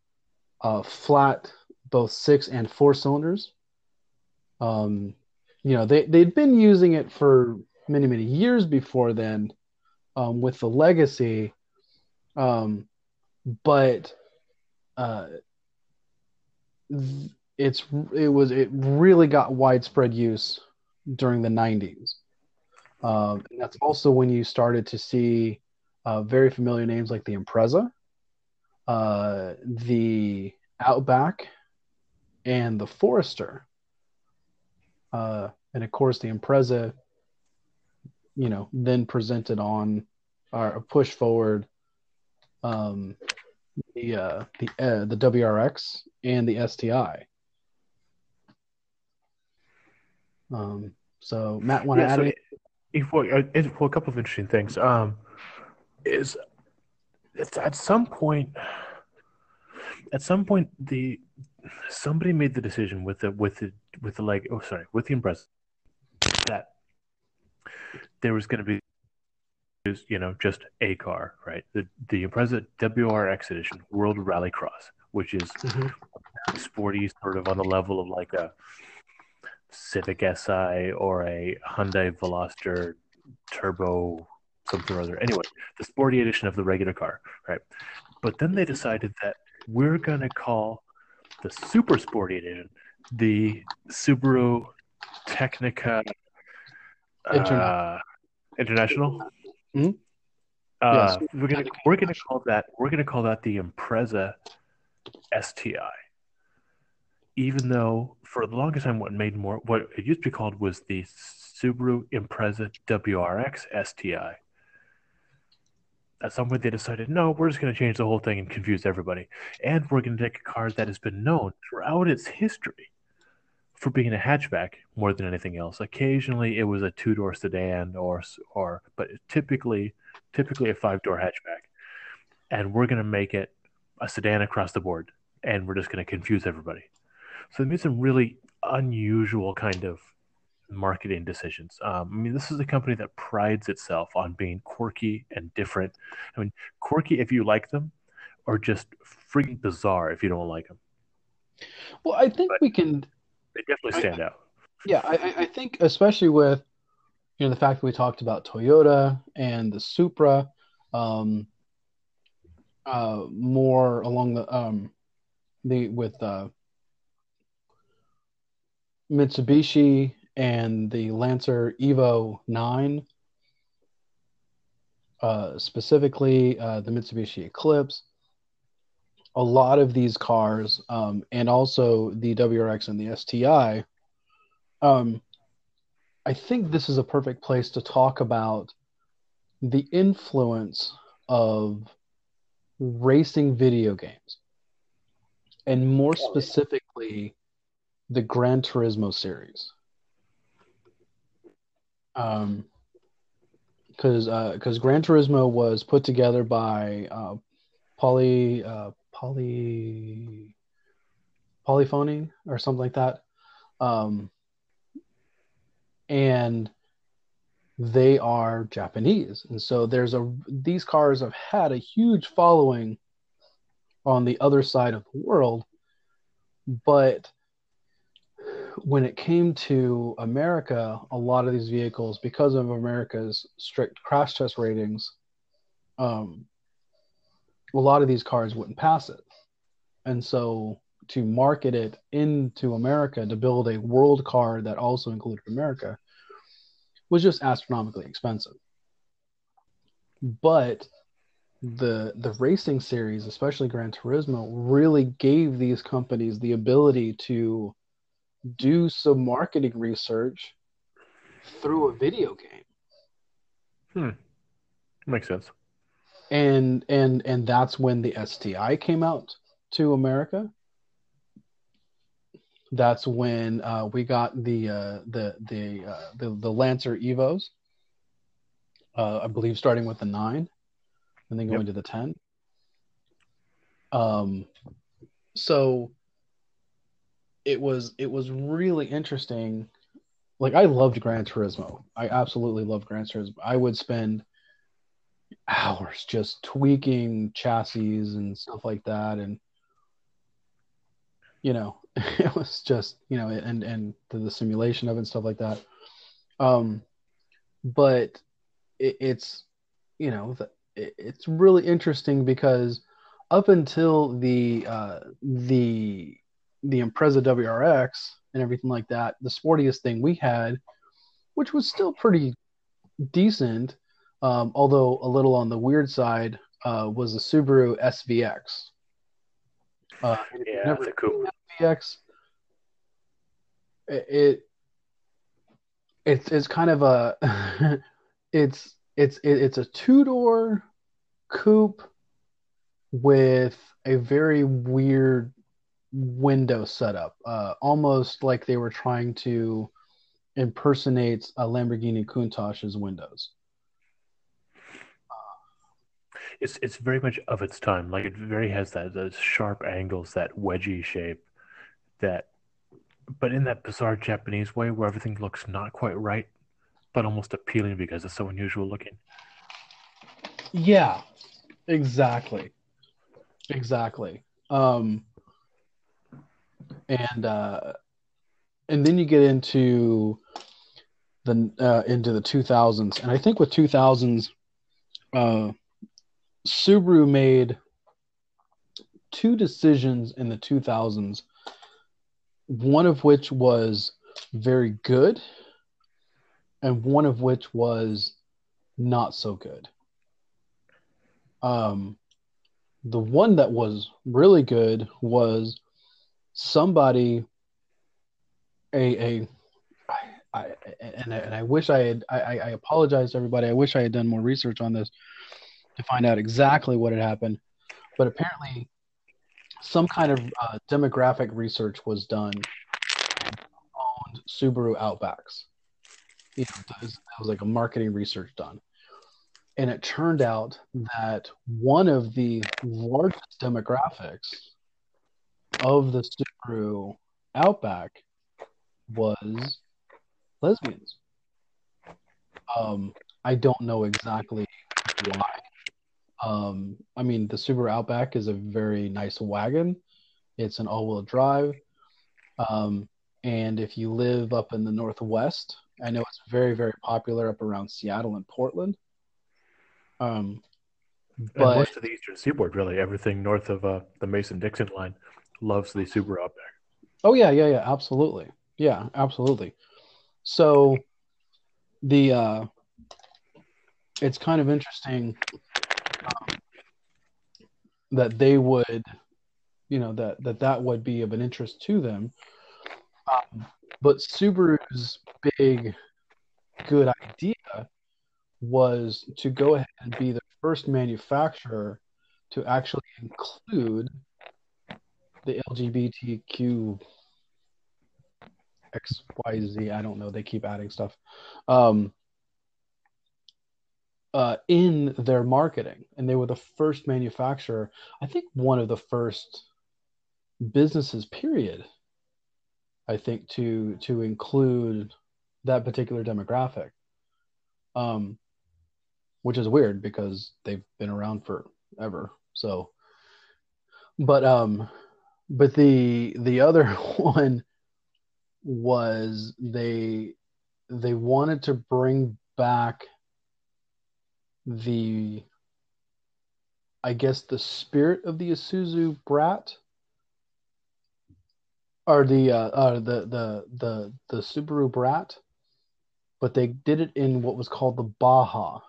uh, 0.62 0.82
flat 0.82 1.52
both 1.90 2.10
six 2.10 2.48
and 2.48 2.70
four 2.70 2.94
cylinders. 2.94 3.52
Um, 4.60 5.14
you 5.68 5.76
know 5.76 5.84
they 5.84 6.06
they'd 6.06 6.34
been 6.34 6.58
using 6.58 6.94
it 6.94 7.12
for 7.12 7.58
many 7.88 8.06
many 8.06 8.22
years 8.22 8.64
before 8.64 9.12
then 9.12 9.52
um, 10.16 10.40
with 10.40 10.58
the 10.60 10.68
legacy, 10.68 11.52
um, 12.36 12.88
but 13.64 14.14
uh, 14.96 15.26
it's 17.58 17.84
it 18.14 18.28
was 18.28 18.50
it 18.50 18.70
really 18.72 19.26
got 19.26 19.52
widespread 19.52 20.14
use 20.14 20.58
during 21.16 21.42
the 21.42 21.50
90s. 21.50 22.14
Um, 23.02 23.44
and 23.50 23.60
that's 23.60 23.76
also 23.82 24.10
when 24.10 24.30
you 24.30 24.44
started 24.44 24.86
to 24.86 24.96
see 24.96 25.60
uh, 26.06 26.22
very 26.22 26.48
familiar 26.48 26.86
names 26.86 27.10
like 27.10 27.26
the 27.26 27.36
Impreza, 27.36 27.92
uh, 28.86 29.52
the 29.66 30.54
Outback, 30.80 31.46
and 32.46 32.80
the 32.80 32.86
Forester. 32.86 33.66
Uh, 35.12 35.48
and 35.74 35.84
of 35.84 35.90
course, 35.90 36.18
the 36.18 36.28
Impreza, 36.28 36.92
you 38.36 38.48
know, 38.48 38.68
then 38.72 39.06
presented 39.06 39.58
on 39.58 40.06
or 40.52 40.84
push 40.88 41.10
forward 41.10 41.66
um, 42.62 43.16
the 43.94 44.16
uh, 44.16 44.44
the 44.58 44.68
uh, 44.78 45.04
the 45.04 45.16
WRX 45.16 46.02
and 46.24 46.48
the 46.48 46.66
STI. 46.66 47.26
Um, 50.52 50.92
so 51.20 51.60
Matt, 51.62 51.84
want 51.84 51.98
to 51.98 52.02
yeah, 52.04 52.12
add? 52.12 52.34
So 52.94 53.00
well, 53.12 53.26
well, 53.26 53.42
a 53.54 53.88
couple 53.88 54.12
of 54.12 54.18
interesting 54.18 54.46
things. 54.46 54.78
Um, 54.78 55.18
is 56.04 56.36
at 57.38 57.74
some 57.74 58.06
point, 58.06 58.50
at 60.12 60.22
some 60.22 60.44
point, 60.44 60.68
the 60.80 61.20
somebody 61.90 62.32
made 62.32 62.54
the 62.54 62.60
decision 62.60 63.04
with 63.04 63.20
the 63.20 63.30
with 63.30 63.56
the 63.56 63.72
with 64.00 64.16
the 64.16 64.22
like 64.22 64.48
oh 64.50 64.60
sorry 64.60 64.86
with 64.92 65.06
the 65.06 65.14
Impreza 65.14 65.44
that 65.44 65.57
there 68.20 68.34
was 68.34 68.46
going 68.46 68.58
to 68.58 68.64
be 68.64 68.80
you 70.08 70.18
know 70.18 70.34
just 70.40 70.64
a 70.80 70.94
car 70.96 71.34
right 71.46 71.64
the 71.72 71.86
the 72.10 72.26
Impreza 72.26 72.66
WRX 72.78 73.50
edition 73.50 73.82
World 73.90 74.18
Rallycross 74.18 74.90
which 75.12 75.34
is 75.34 75.42
mm-hmm. 75.42 76.56
sporty 76.58 77.10
sort 77.22 77.36
of 77.36 77.48
on 77.48 77.56
the 77.56 77.64
level 77.64 78.00
of 78.00 78.08
like 78.08 78.32
a 78.34 78.52
Civic 79.70 80.20
Si 80.20 80.92
or 80.92 81.26
a 81.26 81.56
Hyundai 81.66 82.16
Veloster 82.16 82.94
Turbo 83.50 84.26
something 84.70 84.96
or 84.96 85.00
other. 85.00 85.18
Anyway, 85.18 85.42
the 85.78 85.84
sporty 85.84 86.20
edition 86.20 86.48
of 86.48 86.56
the 86.56 86.62
regular 86.62 86.92
car, 86.92 87.20
right? 87.48 87.60
But 88.22 88.38
then 88.38 88.54
they 88.54 88.64
decided 88.64 89.14
that 89.22 89.36
we're 89.66 89.98
going 89.98 90.20
to 90.20 90.28
call 90.28 90.82
the 91.42 91.50
super 91.50 91.98
sporty 91.98 92.38
edition 92.38 92.68
the 93.12 93.62
Subaru 93.90 94.66
Tecnica 95.28 96.02
uh, 97.26 97.98
International. 98.58 99.22
Mm-hmm. 99.76 99.90
Uh, 100.80 101.16
yes. 101.20 101.28
We're 101.34 101.48
gonna 101.48 101.64
we're 101.84 101.96
gonna 101.96 102.14
call 102.14 102.42
that 102.46 102.66
we're 102.78 102.90
gonna 102.90 103.04
call 103.04 103.24
that 103.24 103.42
the 103.42 103.58
Impreza 103.58 104.34
STI 105.40 105.90
even 107.38 107.68
though 107.68 108.16
for 108.24 108.48
the 108.48 108.56
longest 108.56 108.84
time 108.84 108.98
what 108.98 109.12
made 109.12 109.36
more 109.36 109.58
what 109.58 109.82
it 109.96 110.04
used 110.04 110.20
to 110.20 110.28
be 110.28 110.30
called 110.30 110.58
was 110.58 110.82
the 110.88 111.04
Subaru 111.04 112.02
Impreza 112.12 112.68
WRX 112.88 113.86
STI. 113.86 114.34
At 116.20 116.32
some 116.32 116.48
point 116.48 116.62
they 116.62 116.70
decided, 116.70 117.08
no, 117.08 117.30
we're 117.30 117.48
just 117.48 117.60
going 117.60 117.72
to 117.72 117.78
change 117.78 117.98
the 117.98 118.04
whole 118.04 118.18
thing 118.18 118.40
and 118.40 118.50
confuse 118.50 118.84
everybody. 118.84 119.28
And 119.62 119.88
we're 119.88 120.00
going 120.00 120.16
to 120.16 120.22
take 120.22 120.40
a 120.40 120.52
car 120.52 120.68
that 120.72 120.88
has 120.88 120.98
been 120.98 121.22
known 121.22 121.52
throughout 121.62 122.08
its 122.08 122.26
history 122.26 122.90
for 123.78 123.90
being 123.90 124.12
a 124.12 124.18
hatchback 124.18 124.74
more 124.96 125.12
than 125.12 125.26
anything 125.26 125.56
else. 125.56 125.80
Occasionally 125.80 126.58
it 126.58 126.64
was 126.64 126.82
a 126.82 126.90
two-door 126.90 127.34
sedan 127.34 127.94
or 127.96 128.22
or 128.54 128.82
but 128.96 129.08
typically 129.28 129.94
typically 130.32 130.70
a 130.70 130.74
five-door 130.74 131.18
hatchback. 131.18 131.62
And 132.50 132.72
we're 132.72 132.86
going 132.86 132.98
to 132.98 133.04
make 133.04 133.34
it 133.34 133.52
a 134.00 134.08
sedan 134.08 134.42
across 134.42 134.72
the 134.72 134.80
board 134.80 135.10
and 135.42 135.66
we're 135.66 135.74
just 135.74 135.90
going 135.90 136.04
to 136.04 136.10
confuse 136.10 136.46
everybody. 136.46 136.84
So 137.50 137.62
they 137.62 137.68
made 137.68 137.80
some 137.80 138.00
really 138.00 138.36
unusual 138.62 139.54
kind 139.54 139.84
of 139.84 140.00
marketing 140.70 141.24
decisions. 141.24 141.78
Um, 141.82 142.10
I 142.12 142.16
mean, 142.16 142.34
this 142.34 142.50
is 142.50 142.60
a 142.60 142.64
company 142.64 142.94
that 142.96 143.14
prides 143.16 143.68
itself 143.68 144.10
on 144.14 144.32
being 144.32 144.60
quirky 144.64 145.24
and 145.30 145.52
different. 145.54 145.92
I 146.36 146.40
mean, 146.40 146.52
quirky 146.80 147.20
if 147.20 147.32
you 147.32 147.44
like 147.44 147.70
them, 147.70 147.92
or 148.46 148.58
just 148.58 148.86
freaking 149.32 149.60
bizarre 149.60 150.10
if 150.10 150.22
you 150.22 150.28
don't 150.28 150.48
like 150.48 150.68
them. 150.68 150.78
Well, 152.04 152.14
I 152.14 152.28
think 152.28 152.50
but 152.50 152.60
we 152.60 152.70
can. 152.70 153.04
They 153.58 153.64
definitely 153.74 154.00
stand 154.00 154.22
I, 154.22 154.26
out. 154.26 154.40
Yeah, 154.86 155.00
I, 155.02 155.34
I 155.38 155.44
think 155.46 155.78
especially 155.80 156.28
with 156.28 156.62
you 157.38 157.46
know 157.46 157.50
the 157.50 157.58
fact 157.58 157.80
that 157.80 157.86
we 157.86 157.92
talked 157.92 158.22
about 158.22 158.44
Toyota 158.44 159.20
and 159.34 159.72
the 159.72 159.80
Supra, 159.80 160.48
um, 160.94 161.48
uh, 162.86 163.24
more 163.30 164.02
along 164.02 164.34
the 164.34 164.54
um, 164.54 164.92
the 165.64 165.88
with 165.88 166.22
uh, 166.22 166.48
Mitsubishi 169.10 170.14
and 170.36 170.88
the 170.88 171.10
Lancer 171.10 171.74
Evo 171.80 172.38
9, 172.46 173.04
uh, 175.20 175.58
specifically 175.58 176.60
uh, 176.60 176.80
the 176.80 176.92
Mitsubishi 176.92 177.44
Eclipse. 177.44 178.04
A 179.38 179.42
lot 179.42 179.78
of 179.78 179.94
these 179.94 180.16
cars, 180.16 180.82
um, 180.90 181.24
and 181.32 181.48
also 181.48 182.10
the 182.10 182.34
WRX 182.34 182.88
and 182.88 183.00
the 183.00 183.16
STI, 183.16 183.84
um, 184.82 185.22
I 186.26 186.34
think 186.34 186.70
this 186.70 186.90
is 186.90 186.98
a 186.98 187.04
perfect 187.04 187.42
place 187.42 187.70
to 187.70 187.80
talk 187.80 188.20
about 188.20 188.74
the 189.62 189.86
influence 189.92 190.92
of 191.28 191.82
racing 192.78 193.56
video 193.56 193.94
games, 193.94 194.38
and 195.66 195.88
more 195.88 196.14
specifically, 196.16 197.34
the 198.10 198.22
Gran 198.22 198.60
Turismo 198.60 199.12
series. 199.12 199.72
Um, 202.14 202.64
because 203.88 204.28
uh, 204.28 204.58
Gran 204.80 205.02
Turismo 205.02 205.50
was 205.50 205.82
put 205.82 206.04
together 206.04 206.44
by 206.44 207.08
uh, 207.10 207.36
Poly 207.96 208.62
uh, 208.62 208.90
Poly 209.18 210.54
Polyphony 211.66 212.30
or 212.46 212.56
something 212.56 212.78
like 212.78 212.94
that, 212.94 213.24
um, 213.80 214.30
and 216.08 216.70
they 217.78 218.18
are 218.18 218.68
Japanese, 218.70 219.44
and 219.50 219.60
so 219.60 219.86
there's 219.86 220.14
a 220.14 220.32
these 220.46 220.84
cars 220.84 221.20
have 221.20 221.34
had 221.34 221.72
a 221.72 221.78
huge 221.78 222.28
following 222.28 222.96
on 224.06 224.24
the 224.24 224.38
other 224.40 224.62
side 224.62 224.94
of 224.94 225.04
the 225.12 225.20
world, 225.20 225.64
but 226.86 227.30
when 228.84 229.04
it 229.04 229.16
came 229.16 229.52
to 229.52 230.14
America, 230.18 231.00
a 231.10 231.18
lot 231.18 231.48
of 231.48 231.52
these 231.52 231.68
vehicles, 231.68 232.20
because 232.22 232.54
of 232.54 232.70
America's 232.70 233.46
strict 233.58 234.00
crash 234.00 234.34
test 234.34 234.58
ratings, 234.58 235.10
um, 235.98 236.46
a 237.74 237.78
lot 237.78 238.02
of 238.02 238.08
these 238.08 238.22
cars 238.22 238.54
wouldn't 238.54 238.78
pass 238.78 239.08
it. 239.08 239.20
And 240.04 240.24
so 240.24 240.80
to 241.08 241.24
market 241.24 241.74
it 241.74 241.98
into 242.12 242.74
America, 242.74 243.26
to 243.26 243.36
build 243.36 243.68
a 243.68 243.78
world 243.78 244.24
car 244.24 244.60
that 244.62 244.78
also 244.78 245.10
included 245.10 245.42
America, 245.48 245.98
was 247.10 247.22
just 247.22 247.42
astronomically 247.42 248.04
expensive. 248.06 248.54
But 250.22 250.86
the 251.62 252.12
the 252.16 252.34
racing 252.38 252.80
series, 252.80 253.26
especially 253.26 253.68
Gran 253.68 253.90
Turismo, 253.90 254.48
really 254.50 255.04
gave 255.18 255.58
these 255.58 255.82
companies 255.82 256.38
the 256.38 256.52
ability 256.52 257.14
to 257.26 257.74
do 258.56 258.88
some 258.88 259.24
marketing 259.24 259.72
research 259.74 260.54
through 261.60 261.88
a 261.88 261.96
video 261.96 262.34
game. 262.34 262.64
Hmm. 263.92 265.10
Makes 265.10 265.28
sense. 265.28 265.50
And 266.30 266.84
and 266.88 267.24
and 267.24 267.46
that's 267.46 267.78
when 267.78 268.02
the 268.02 268.14
STI 268.24 268.76
came 268.76 269.02
out 269.02 269.34
to 269.72 269.92
America. 269.92 270.50
That's 272.70 273.06
when 273.06 273.62
uh, 273.62 273.86
we 273.86 274.04
got 274.04 274.44
the 274.44 274.68
uh, 274.68 274.98
the 275.06 275.36
the, 275.40 275.84
uh, 275.86 276.10
the 276.16 276.30
the 276.30 276.52
Lancer 276.52 276.96
Evos. 276.96 277.48
Uh, 278.94 279.20
I 279.22 279.26
believe 279.28 279.56
starting 279.56 279.86
with 279.86 279.98
the 280.00 280.04
nine, 280.04 280.48
and 281.30 281.38
then 281.38 281.46
going 281.46 281.60
yep. 281.60 281.66
to 281.66 281.72
the 281.72 281.82
ten. 281.82 282.14
Um, 283.90 284.46
so 285.34 285.92
it 287.44 287.60
was 287.60 287.94
it 287.96 288.10
was 288.10 288.30
really 288.30 288.86
interesting. 288.86 289.68
Like 290.38 290.54
I 290.54 290.64
loved 290.64 291.00
Gran 291.00 291.24
Turismo. 291.24 291.84
I 291.96 292.08
absolutely 292.08 292.64
loved 292.64 292.86
Gran 292.86 293.04
Turismo. 293.04 293.34
I 293.42 293.56
would 293.56 293.76
spend 293.76 294.22
hours 295.48 296.04
just 296.08 296.42
tweaking 296.42 297.32
chassis 297.34 297.98
and 297.98 298.36
stuff 298.36 298.64
like 298.64 298.84
that, 298.84 299.18
and 299.18 299.38
you 301.42 301.52
know, 301.52 301.76
it 301.96 302.34
was 302.34 302.62
just 302.62 302.96
you 303.08 303.16
know, 303.16 303.28
and 303.28 303.62
and 303.62 303.94
the, 304.10 304.18
the 304.18 304.30
simulation 304.30 304.88
of 304.88 304.96
it 304.96 305.00
and 305.00 305.08
stuff 305.08 305.24
like 305.24 305.38
that. 305.38 305.60
Um, 306.40 306.82
but 307.64 308.20
it, 308.78 308.96
it's 309.00 309.44
you 309.98 310.10
know, 310.10 310.34
the, 310.34 310.50
it, 310.76 310.94
it's 310.98 311.28
really 311.28 311.66
interesting 311.66 312.24
because 312.24 312.82
up 313.30 313.48
until 313.48 314.18
the 314.18 314.66
uh, 314.66 315.00
the 315.22 316.16
the 316.62 316.80
Impreza 316.80 317.22
WRX 317.22 317.88
and 318.34 318.42
everything 318.42 318.70
like 318.70 318.88
that, 318.88 319.16
the 319.20 319.30
sportiest 319.30 319.78
thing 319.78 320.02
we 320.02 320.14
had, 320.14 320.58
which 321.34 321.52
was 321.52 321.68
still 321.68 321.92
pretty 321.92 322.34
decent, 323.12 323.76
um, 324.22 324.52
although 324.54 324.98
a 325.02 325.08
little 325.08 325.34
on 325.34 325.48
the 325.48 325.58
weird 325.58 325.90
side, 325.90 326.38
uh, 326.64 326.90
was 326.92 327.14
the 327.14 327.20
Subaru 327.20 327.78
SVX. 327.82 328.70
Uh, 330.02 330.16
yeah, 330.46 330.62
never 330.64 330.84
a 330.84 330.92
cool 330.92 331.24
SVX. 331.60 331.96
It, 333.88 334.06
it 334.08 334.40
it's 336.04 336.28
it's 336.28 336.48
kind 336.48 336.70
of 336.70 336.82
a 336.82 337.80
it's 338.32 338.74
it's 338.96 339.18
it, 339.18 339.42
it's 339.42 339.58
a 339.58 339.64
two 339.64 340.04
door 340.04 340.62
coupe 341.28 341.82
with 342.92 343.58
a 343.84 343.96
very 343.96 344.44
weird 344.44 345.32
window 345.92 346.64
setup, 346.64 347.16
uh, 347.24 347.54
almost 347.60 348.22
like 348.22 348.46
they 348.46 348.56
were 348.56 348.70
trying 348.70 349.14
to 349.14 349.70
impersonate 350.36 351.30
a 351.36 351.44
Lamborghini 351.44 352.06
Countach's 352.06 352.76
windows. 352.76 353.30
It's 356.40 356.58
it's 356.62 356.76
very 356.76 357.00
much 357.00 357.18
of 357.26 357.42
its 357.42 357.58
time. 357.58 357.90
Like 357.90 358.04
it 358.04 358.16
very 358.16 358.50
has 358.50 358.70
that 358.72 358.94
those 358.94 359.16
sharp 359.16 359.62
angles, 359.66 360.14
that 360.14 360.38
wedgy 360.38 360.84
shape, 360.84 361.22
that, 362.00 362.28
but 363.20 363.32
in 363.32 363.44
that 363.44 363.64
bizarre 363.64 363.96
Japanese 363.96 364.54
way 364.54 364.70
where 364.70 364.88
everything 364.88 365.16
looks 365.20 365.48
not 365.48 365.72
quite 365.72 365.98
right, 365.98 366.28
but 366.92 367.04
almost 367.04 367.34
appealing 367.34 367.76
because 367.76 368.04
it's 368.04 368.14
so 368.14 368.28
unusual 368.28 368.68
looking. 368.68 368.96
Yeah, 370.52 371.02
exactly, 371.66 372.52
exactly. 373.50 374.22
Um, 374.50 375.04
and 376.88 377.26
uh, 377.26 377.72
and 378.68 378.84
then 378.84 378.98
you 378.98 379.04
get 379.04 379.22
into 379.22 380.18
the 381.24 381.50
uh, 381.58 381.82
into 381.86 382.12
the 382.12 382.22
2000s, 382.22 383.02
and 383.02 383.10
I 383.10 383.18
think 383.18 383.40
with 383.40 383.50
2000s, 383.50 384.30
uh, 385.14 385.52
Subaru 386.48 387.08
made 387.08 387.58
two 389.10 389.36
decisions 389.36 390.12
in 390.12 390.28
the 390.28 390.36
2000s, 390.36 391.22
one 392.46 392.86
of 392.86 393.04
which 393.04 393.30
was 393.30 393.92
very 394.32 394.70
good, 394.82 395.20
and 396.62 396.82
one 396.82 397.06
of 397.06 397.20
which 397.20 397.52
was 397.54 398.14
not 398.76 399.14
so 399.14 399.34
good. 399.34 399.68
Um, 401.42 401.96
the 402.84 402.98
one 402.98 403.36
that 403.36 403.50
was 403.50 403.90
really 404.04 404.42
good 404.42 404.88
was 405.00 405.60
somebody 406.32 407.24
a 408.72 409.02
a 409.02 409.28
I, 409.88 409.96
I, 410.34 410.46
and, 410.80 411.14
I, 411.14 411.16
and 411.18 411.34
I 411.34 411.42
wish 411.42 411.70
I 411.70 411.78
had 411.78 412.04
I, 412.08 412.20
I 412.38 412.50
apologize 412.50 413.12
to 413.12 413.18
everybody. 413.18 413.46
I 413.48 413.52
wish 413.52 413.76
I 413.76 413.82
had 413.82 413.92
done 413.92 414.06
more 414.06 414.20
research 414.20 414.60
on 414.60 414.72
this 414.72 414.90
to 415.78 415.84
find 415.84 416.04
out 416.04 416.18
exactly 416.18 416.76
what 416.76 416.92
had 416.92 417.00
happened. 417.00 417.38
But 417.96 418.08
apparently, 418.08 418.68
some 419.62 419.88
kind 419.88 420.12
of 420.12 420.18
uh, 420.40 420.58
demographic 420.70 421.30
research 421.32 421.78
was 421.86 422.06
done 422.06 422.32
on 423.74 424.20
Subaru 424.28 424.76
Outbacks. 424.76 425.44
You 426.36 426.44
know, 426.44 426.62
it 426.68 426.82
was, 426.82 426.92
it 426.92 427.18
was 427.18 427.28
like 427.28 427.40
a 427.40 427.46
marketing 427.46 427.92
research 427.92 428.30
done, 428.36 428.60
and 429.56 429.70
it 429.70 429.82
turned 429.82 430.22
out 430.22 430.58
that 430.98 431.28
one 431.46 431.88
of 431.88 432.14
the 432.14 432.42
largest 432.62 433.40
demographics 433.42 434.28
of 435.64 435.92
the 435.92 436.02
Subaru 436.46 436.94
Outback 437.34 437.90
was 438.94 439.58
lesbians. 440.40 440.96
Um, 442.56 442.92
I 443.24 443.34
don't 443.34 443.60
know 443.60 443.84
exactly 443.84 444.46
why. 445.04 445.37
Um, 446.22 446.76
I 446.96 447.02
mean, 447.02 447.28
the 447.28 447.36
Subaru 447.36 447.70
Outback 447.70 448.16
is 448.16 448.28
a 448.28 448.32
very 448.32 448.88
nice 448.88 449.20
wagon. 449.20 449.76
It's 450.36 450.58
an 450.58 450.66
all-wheel 450.66 451.02
drive. 451.02 451.54
Um, 452.48 452.88
and 453.24 453.58
if 453.60 453.76
you 453.76 453.92
live 453.92 454.32
up 454.32 454.52
in 454.52 454.64
the 454.64 454.72
Northwest, 454.72 455.56
I 455.82 455.90
know 455.90 456.00
it's 456.00 456.20
very, 456.28 456.54
very 456.54 456.74
popular 456.82 457.28
up 457.28 457.42
around 457.42 457.70
Seattle 457.70 458.16
and 458.16 458.26
Portland. 458.26 458.76
Um, 460.00 460.42
but 461.34 461.48
and 461.48 461.58
most 461.60 461.76
of 461.76 461.82
the 461.82 461.90
Eastern 461.90 462.16
Seaboard, 462.16 462.54
really, 462.54 462.78
everything 462.78 463.22
north 463.22 463.50
of 463.50 463.64
uh, 463.64 463.80
the 464.00 464.06
Mason-Dixon 464.06 464.70
line 464.76 464.94
loves 465.40 465.72
the 465.72 465.80
Subaru 465.80 466.22
Outback. 466.22 466.52
Oh 467.04 467.14
yeah, 467.14 467.30
yeah, 467.30 467.46
yeah, 467.46 467.62
absolutely. 467.64 468.26
Yeah, 468.56 468.88
absolutely. 468.94 469.54
So 470.24 470.76
the 471.82 472.12
uh 472.12 472.44
it's 474.02 474.18
kind 474.18 474.40
of 474.40 474.48
interesting 474.48 475.16
that 477.90 478.18
they 478.18 478.38
would 478.38 478.82
you 479.68 479.78
know 479.78 479.92
that 479.92 480.22
that 480.22 480.40
that 480.40 480.62
would 480.62 480.84
be 480.84 481.02
of 481.02 481.12
an 481.12 481.20
interest 481.20 481.62
to 481.62 481.80
them. 481.80 482.12
Um, 483.12 483.46
but 483.80 483.98
subaru's 483.98 484.98
big 485.38 485.74
good 486.68 486.92
idea 487.02 487.34
was 488.40 489.10
to 489.16 489.30
go 489.30 489.54
ahead 489.54 489.66
and 489.80 489.96
be 489.98 490.12
the 490.12 490.20
first 490.40 490.68
manufacturer 490.68 491.80
to 492.30 492.44
actually 492.44 492.82
include 493.02 493.88
the 495.24 495.40
LGBTQ 495.50 496.78
XYZ, 498.74 499.72
I 499.72 499.82
don't 499.82 499.98
know, 499.98 500.10
they 500.10 500.22
keep 500.22 500.44
adding 500.44 500.70
stuff. 500.70 500.96
Um, 501.48 501.92
uh, 504.14 504.36
in 504.48 504.94
their 504.98 505.22
marketing, 505.22 505.84
and 505.96 506.08
they 506.08 506.16
were 506.16 506.26
the 506.26 506.36
first 506.36 506.86
manufacturer, 506.86 507.70
I 508.00 508.06
think 508.06 508.24
one 508.34 508.58
of 508.58 508.68
the 508.68 508.76
first 508.76 509.44
businesses, 510.52 511.06
period, 511.06 511.64
I 512.86 512.96
think, 512.96 513.28
to 513.30 513.76
to 513.82 514.02
include 514.02 514.94
that 515.44 515.64
particular 515.64 516.04
demographic. 516.04 516.70
Um, 517.76 518.18
which 519.22 519.38
is 519.38 519.48
weird 519.48 519.82
because 519.82 520.32
they've 520.44 520.62
been 520.78 520.90
around 520.90 521.22
forever. 521.26 522.12
So, 522.32 522.70
but 523.98 524.24
um, 524.24 524.68
but 525.28 525.54
the 525.54 526.16
the 526.20 526.40
other 526.40 526.64
one 526.96 527.44
was 528.42 529.34
they 529.38 530.14
they 530.70 530.94
wanted 530.94 531.42
to 531.42 531.54
bring 531.54 532.16
back 532.36 532.84
the 534.48 535.22
I 536.84 536.94
guess 536.94 537.22
the 537.22 537.38
spirit 537.38 538.04
of 538.06 538.18
the 538.18 538.32
Isuzu 538.32 538.98
Brat 539.06 539.54
or 541.86 542.04
the 542.06 542.32
uh, 542.32 542.48
uh, 542.48 542.74
the 542.80 543.06
the 543.06 543.46
the 543.56 543.94
the 544.10 544.18
Subaru 544.18 544.72
Brat, 544.72 545.16
but 546.20 546.34
they 546.34 546.48
did 546.48 546.80
it 546.80 546.92
in 546.96 547.22
what 547.22 547.36
was 547.36 547.48
called 547.48 547.76
the 547.78 547.84
Baja. 547.84 548.60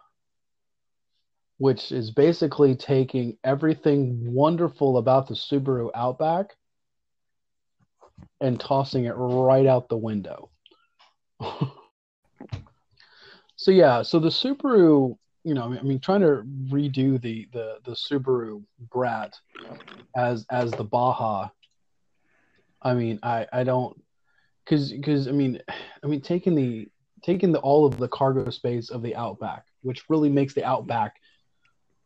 which 1.59 1.91
is 1.93 2.12
basically 2.12 2.75
taking 2.75 3.38
everything 3.45 4.33
wonderful 4.33 4.98
about 4.98 5.27
the 5.27 5.36
Subaru 5.36 5.91
Outback 5.95 6.57
and 8.41 8.59
tossing 8.59 9.05
it 9.05 9.13
right 9.17 9.67
out 9.67 9.89
the 9.89 9.98
window. 9.98 10.51
so 13.57 13.71
yeah, 13.71 14.03
so 14.03 14.19
the 14.19 14.29
Subaru, 14.29 15.17
you 15.49 15.55
know, 15.55 15.73
I 15.73 15.81
mean, 15.81 15.99
trying 15.99 16.21
to 16.21 16.43
redo 16.71 17.19
the 17.19 17.47
the 17.51 17.79
the 17.83 17.93
Subaru 17.93 18.63
Brat 18.91 19.33
as 20.15 20.45
as 20.51 20.69
the 20.69 20.83
Baja. 20.83 21.49
I 22.83 22.93
mean, 22.93 23.17
I 23.23 23.47
I 23.51 23.63
don't 23.63 23.99
because 24.63 24.91
because 24.91 25.27
I 25.27 25.31
mean, 25.31 25.59
I 26.03 26.07
mean 26.07 26.21
taking 26.21 26.53
the 26.53 26.87
taking 27.23 27.51
the 27.51 27.57
all 27.61 27.87
of 27.87 27.97
the 27.97 28.07
cargo 28.07 28.51
space 28.51 28.91
of 28.91 29.01
the 29.01 29.15
Outback, 29.15 29.65
which 29.81 30.03
really 30.07 30.29
makes 30.29 30.53
the 30.53 30.63
Outback 30.63 31.15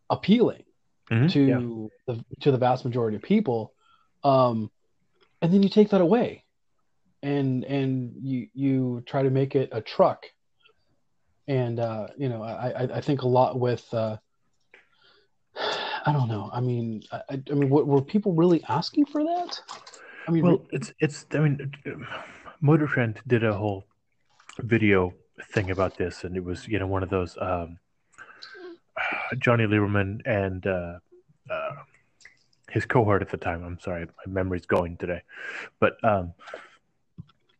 appealing 0.09 0.63
mm-hmm, 1.11 1.27
to 1.27 1.89
yeah. 2.07 2.15
the 2.15 2.23
to 2.43 2.51
the 2.51 2.57
vast 2.57 2.85
majority 2.85 3.17
of 3.17 3.23
people. 3.23 3.73
Um, 4.23 4.71
and 5.41 5.53
then 5.53 5.63
you 5.63 5.67
take 5.67 5.89
that 5.89 5.99
away, 5.99 6.45
and 7.21 7.65
and 7.65 8.13
you 8.21 8.47
you 8.53 9.03
try 9.05 9.21
to 9.23 9.29
make 9.29 9.53
it 9.53 9.67
a 9.73 9.81
truck. 9.81 10.27
And 11.47 11.79
uh, 11.79 12.07
you 12.17 12.29
know, 12.29 12.43
I 12.43 12.87
I 12.93 13.01
think 13.01 13.21
a 13.21 13.27
lot 13.27 13.59
with. 13.59 13.85
Uh, 13.93 14.17
I 16.05 16.11
don't 16.11 16.27
know. 16.27 16.49
I 16.51 16.59
mean, 16.59 17.03
I, 17.11 17.41
I 17.49 17.53
mean, 17.53 17.69
were 17.69 18.01
people 18.01 18.33
really 18.33 18.63
asking 18.67 19.05
for 19.05 19.23
that? 19.23 19.59
I 20.27 20.31
mean, 20.31 20.43
well, 20.43 20.65
it's 20.71 20.93
it's. 20.99 21.25
I 21.33 21.39
mean, 21.39 21.71
Motor 22.61 22.87
Trend 22.87 23.19
did 23.27 23.43
a 23.43 23.53
whole 23.53 23.85
video 24.59 25.13
thing 25.51 25.71
about 25.71 25.97
this, 25.97 26.23
and 26.23 26.35
it 26.35 26.43
was 26.43 26.67
you 26.67 26.79
know 26.79 26.87
one 26.87 27.03
of 27.03 27.09
those 27.09 27.37
um, 27.39 27.77
Jonny 29.37 29.65
Lieberman 29.65 30.21
and 30.25 30.65
uh, 30.65 30.99
uh, 31.49 31.71
his 32.69 32.85
cohort 32.85 33.21
at 33.21 33.29
the 33.29 33.37
time. 33.37 33.63
I'm 33.63 33.79
sorry, 33.79 34.05
my 34.05 34.31
memory's 34.31 34.65
going 34.65 34.97
today, 34.97 35.21
but 35.79 36.03
um, 36.03 36.33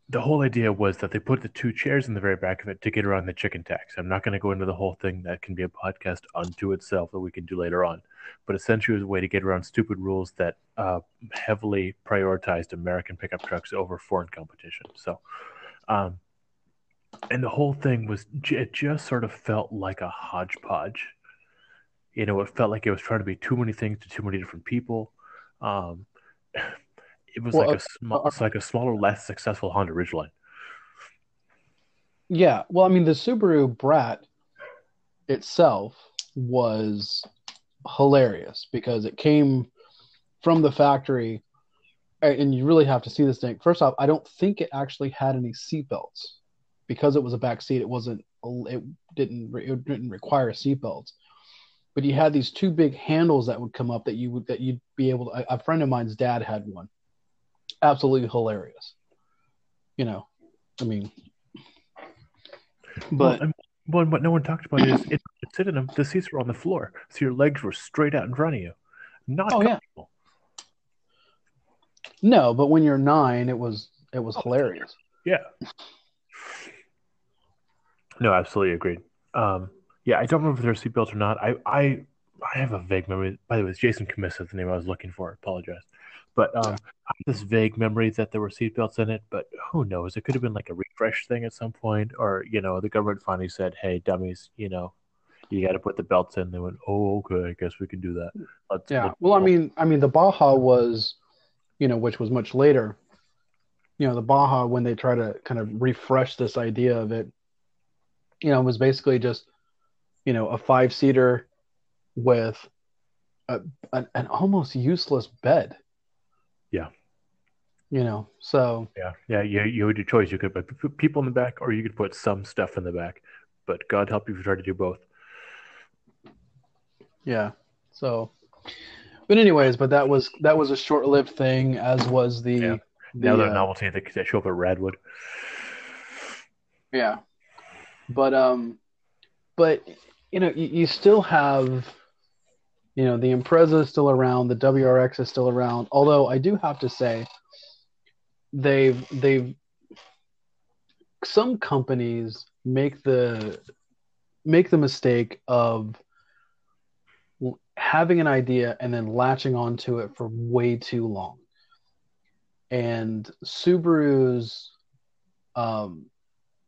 the 0.08 0.20
whole 0.20 0.42
idea 0.42 0.72
was 0.72 0.98
that 0.98 1.10
they 1.10 1.18
put 1.18 1.40
the 1.40 1.48
two 1.48 1.72
chairs 1.72 2.08
in 2.08 2.14
the 2.14 2.20
very 2.20 2.36
back 2.36 2.62
of 2.62 2.68
it 2.68 2.82
to 2.82 2.90
get 2.90 3.06
around 3.06 3.26
the 3.26 3.32
chicken 3.32 3.64
tax. 3.64 3.94
I'm 3.96 4.08
not 4.08 4.22
going 4.22 4.34
to 4.34 4.38
go 4.38 4.52
into 4.52 4.66
the 4.66 4.74
whole 4.74 4.96
thing. 5.00 5.22
That 5.22 5.40
can 5.40 5.54
be 5.54 5.62
a 5.62 5.68
podcast 5.68 6.20
unto 6.34 6.72
itself 6.72 7.10
that 7.12 7.20
we 7.20 7.30
can 7.30 7.46
do 7.46 7.58
later 7.58 7.84
on. 7.84 8.02
But 8.46 8.56
essentially, 8.56 8.94
it 8.94 8.98
was 8.98 9.04
a 9.04 9.08
way 9.08 9.20
to 9.20 9.28
get 9.28 9.42
around 9.42 9.62
stupid 9.64 9.98
rules 9.98 10.32
that 10.36 10.56
uh, 10.76 11.00
heavily 11.32 11.94
prioritized 12.06 12.72
American 12.72 13.16
pickup 13.16 13.42
trucks 13.42 13.72
over 13.72 13.98
foreign 13.98 14.28
competition. 14.28 14.86
So, 14.94 15.20
um, 15.88 16.18
and 17.30 17.42
the 17.42 17.48
whole 17.48 17.72
thing 17.72 18.06
was 18.06 18.26
it 18.50 18.72
just 18.72 19.06
sort 19.06 19.24
of 19.24 19.32
felt 19.32 19.72
like 19.72 20.00
a 20.00 20.08
hodgepodge 20.08 21.14
you 22.14 22.26
know, 22.26 22.40
it 22.40 22.48
felt 22.56 22.70
like 22.70 22.86
it 22.86 22.90
was 22.90 23.00
trying 23.00 23.20
to 23.20 23.24
be 23.24 23.36
too 23.36 23.56
many 23.56 23.72
things 23.72 23.98
to 24.00 24.08
too 24.08 24.22
many 24.22 24.38
different 24.38 24.64
people. 24.64 25.12
Um, 25.60 26.06
it 27.34 27.42
was 27.42 27.54
well, 27.54 27.68
like 27.68 27.76
a 27.76 27.80
small, 27.80 28.22
uh, 28.24 28.28
it's 28.28 28.40
like 28.40 28.54
a 28.54 28.60
smaller, 28.60 28.94
less 28.94 29.26
successful 29.26 29.70
Honda 29.70 29.92
Ridgeline. 29.92 30.30
Yeah, 32.28 32.62
well, 32.68 32.86
I 32.86 32.88
mean, 32.88 33.04
the 33.04 33.12
Subaru 33.12 33.76
Brat 33.76 34.24
itself 35.28 35.96
was 36.34 37.22
hilarious 37.96 38.68
because 38.72 39.04
it 39.04 39.16
came 39.16 39.66
from 40.42 40.62
the 40.62 40.72
factory, 40.72 41.42
and 42.22 42.54
you 42.54 42.64
really 42.64 42.84
have 42.84 43.02
to 43.02 43.10
see 43.10 43.24
this 43.24 43.40
thing. 43.40 43.58
First 43.62 43.82
off, 43.82 43.94
I 43.98 44.06
don't 44.06 44.26
think 44.26 44.60
it 44.60 44.70
actually 44.72 45.10
had 45.10 45.36
any 45.36 45.52
seatbelts 45.52 46.24
because 46.86 47.16
it 47.16 47.22
was 47.22 47.32
a 47.32 47.38
back 47.38 47.62
seat. 47.62 47.80
It 47.80 47.88
wasn't. 47.88 48.24
It 48.44 48.82
didn't. 49.14 49.54
It 49.54 49.84
didn't 49.84 50.10
require 50.10 50.52
seatbelts 50.52 51.12
but 51.94 52.04
you 52.04 52.12
had 52.12 52.32
these 52.32 52.50
two 52.50 52.70
big 52.70 52.94
handles 52.94 53.46
that 53.46 53.60
would 53.60 53.72
come 53.72 53.90
up 53.90 54.04
that 54.04 54.16
you 54.16 54.30
would 54.30 54.46
that 54.46 54.60
you'd 54.60 54.80
be 54.96 55.10
able 55.10 55.30
to 55.30 55.52
a, 55.52 55.58
friend 55.58 55.82
of 55.82 55.88
mine's 55.88 56.16
dad 56.16 56.42
had 56.42 56.66
one 56.66 56.88
absolutely 57.82 58.28
hilarious 58.28 58.94
you 59.96 60.04
know 60.04 60.26
i 60.80 60.84
mean 60.84 61.10
but 63.10 63.40
well, 63.40 63.52
well 63.86 64.04
what 64.06 64.22
no 64.22 64.30
one 64.30 64.42
talked 64.42 64.66
about 64.66 64.86
is 64.86 65.00
it, 65.06 65.20
it 65.42 65.54
sitting 65.54 65.88
the 65.96 66.04
seats 66.04 66.32
were 66.32 66.40
on 66.40 66.46
the 66.46 66.54
floor 66.54 66.92
so 67.10 67.18
your 67.20 67.32
legs 67.32 67.62
were 67.62 67.72
straight 67.72 68.14
out 68.14 68.24
in 68.24 68.34
front 68.34 68.54
of 68.54 68.60
you 68.60 68.72
not 69.26 69.52
oh, 69.52 69.62
yeah. 69.62 69.78
no 72.22 72.54
but 72.54 72.66
when 72.66 72.82
you're 72.82 72.98
nine 72.98 73.48
it 73.48 73.58
was 73.58 73.88
it 74.12 74.18
was 74.18 74.36
hilarious 74.36 74.94
yeah 75.24 75.38
no 78.20 78.32
absolutely 78.32 78.74
agreed 78.74 79.00
um 79.34 79.70
yeah, 80.04 80.18
I 80.18 80.26
don't 80.26 80.42
remember 80.42 80.60
if 80.60 80.64
they're 80.64 80.90
seatbelts 80.90 81.12
or 81.12 81.16
not. 81.16 81.38
I, 81.42 81.54
I 81.64 82.04
I 82.54 82.58
have 82.58 82.72
a 82.72 82.78
vague 82.78 83.08
memory. 83.08 83.38
By 83.48 83.56
the 83.56 83.64
way, 83.64 83.70
it's 83.70 83.78
Jason 83.78 84.06
Cammisa, 84.06 84.48
the 84.48 84.56
name 84.56 84.68
I 84.68 84.76
was 84.76 84.86
looking 84.86 85.10
for. 85.10 85.38
apologize. 85.42 85.82
But 86.34 86.54
um, 86.56 86.74
I 87.06 87.12
have 87.16 87.26
this 87.26 87.42
vague 87.42 87.76
memory 87.76 88.10
that 88.10 88.32
there 88.32 88.40
were 88.40 88.50
seatbelts 88.50 88.98
in 88.98 89.10
it, 89.10 89.22
but 89.30 89.46
who 89.70 89.84
knows? 89.84 90.16
It 90.16 90.22
could 90.22 90.34
have 90.34 90.42
been 90.42 90.52
like 90.52 90.70
a 90.70 90.74
refresh 90.74 91.26
thing 91.26 91.44
at 91.44 91.52
some 91.52 91.72
point, 91.72 92.12
or 92.18 92.44
you 92.50 92.60
know, 92.60 92.80
the 92.80 92.88
government 92.88 93.22
finally 93.22 93.48
said, 93.48 93.74
"Hey, 93.80 94.00
dummies, 94.00 94.50
you 94.56 94.68
know, 94.68 94.92
you 95.50 95.64
got 95.64 95.72
to 95.72 95.78
put 95.78 95.96
the 95.96 96.02
belts 96.02 96.36
in." 96.36 96.50
They 96.50 96.58
went, 96.58 96.78
"Oh, 96.88 97.18
okay, 97.18 97.50
I 97.50 97.56
guess 97.58 97.78
we 97.78 97.86
can 97.86 98.00
do 98.00 98.14
that." 98.14 98.32
Let's, 98.70 98.90
yeah. 98.90 99.04
Let's, 99.06 99.16
well, 99.20 99.34
I 99.34 99.40
mean, 99.40 99.70
I 99.76 99.84
mean, 99.84 100.00
the 100.00 100.08
Baja 100.08 100.54
was, 100.54 101.14
you 101.78 101.88
know, 101.88 101.96
which 101.96 102.18
was 102.18 102.30
much 102.30 102.54
later. 102.54 102.96
You 103.98 104.08
know, 104.08 104.14
the 104.16 104.22
Baja 104.22 104.66
when 104.66 104.82
they 104.82 104.94
try 104.94 105.14
to 105.14 105.36
kind 105.44 105.60
of 105.60 105.68
refresh 105.80 106.34
this 106.34 106.56
idea 106.56 106.98
of 106.98 107.12
it, 107.12 107.28
you 108.42 108.50
know, 108.50 108.60
was 108.60 108.76
basically 108.76 109.20
just 109.20 109.44
you 110.24 110.32
know, 110.32 110.48
a 110.48 110.58
five 110.58 110.92
seater 110.92 111.46
with 112.16 112.56
a, 113.48 113.60
an, 113.92 114.08
an 114.14 114.26
almost 114.28 114.74
useless 114.74 115.26
bed. 115.26 115.76
Yeah. 116.74 116.88
You 117.90 118.02
know, 118.02 118.28
so 118.40 118.88
yeah, 118.96 119.12
yeah, 119.28 119.42
you 119.42 119.62
you 119.62 119.86
had 119.86 119.96
your 119.96 120.06
choice. 120.06 120.32
You 120.32 120.38
could 120.38 120.52
put 120.52 120.96
people 120.96 121.22
in 121.22 121.26
the 121.26 121.32
back, 121.32 121.60
or 121.60 121.72
you 121.72 121.82
could 121.84 121.94
put 121.94 122.12
some 122.12 122.44
stuff 122.44 122.76
in 122.76 122.82
the 122.82 122.90
back. 122.90 123.22
But 123.66 123.86
God 123.88 124.08
help 124.08 124.28
you 124.28 124.34
if 124.34 124.38
you 124.38 124.44
try 124.44 124.56
to 124.56 124.62
do 124.62 124.74
both. 124.74 124.98
Yeah. 127.24 127.52
So, 127.92 128.32
but 129.28 129.38
anyways, 129.38 129.76
but 129.76 129.90
that 129.90 130.08
was 130.08 130.30
that 130.40 130.58
was 130.58 130.72
a 130.72 130.76
short-lived 130.76 131.30
thing, 131.36 131.76
as 131.76 132.04
was 132.08 132.42
the. 132.42 132.54
Yeah. 132.54 132.76
The, 133.14 133.26
now 133.28 133.36
the 133.36 133.50
uh, 133.50 133.52
novelty 133.52 133.88
that, 133.90 134.02
that 134.14 134.26
show 134.26 134.38
up 134.38 134.46
at 134.46 134.52
Radwood. 134.52 134.94
Yeah, 136.92 137.18
but 138.08 138.34
um, 138.34 138.78
but 139.54 139.86
you 140.32 140.40
know, 140.40 140.50
you, 140.56 140.66
you 140.66 140.86
still 140.88 141.22
have, 141.22 141.86
you 142.94 143.04
know, 143.04 143.16
the 143.16 143.32
Impreza 143.32 143.82
is 143.82 143.88
still 143.88 144.10
around, 144.10 144.48
the 144.48 144.56
WRX 144.56 145.20
is 145.20 145.28
still 145.28 145.48
around. 145.48 145.88
Although 145.90 146.28
I 146.28 146.38
do 146.38 146.56
have 146.56 146.78
to 146.80 146.88
say, 146.88 147.26
they've 148.52 149.04
they've 149.20 149.54
some 151.24 151.58
companies 151.58 152.46
make 152.64 153.02
the 153.02 153.60
make 154.44 154.70
the 154.70 154.78
mistake 154.78 155.40
of 155.48 156.00
having 157.76 158.20
an 158.20 158.26
idea 158.26 158.76
and 158.80 158.94
then 158.94 159.06
latching 159.08 159.56
onto 159.56 159.98
it 159.98 160.16
for 160.16 160.28
way 160.30 160.76
too 160.76 161.06
long. 161.06 161.38
And 162.70 163.28
Subaru's, 163.44 164.70
um, 165.56 166.06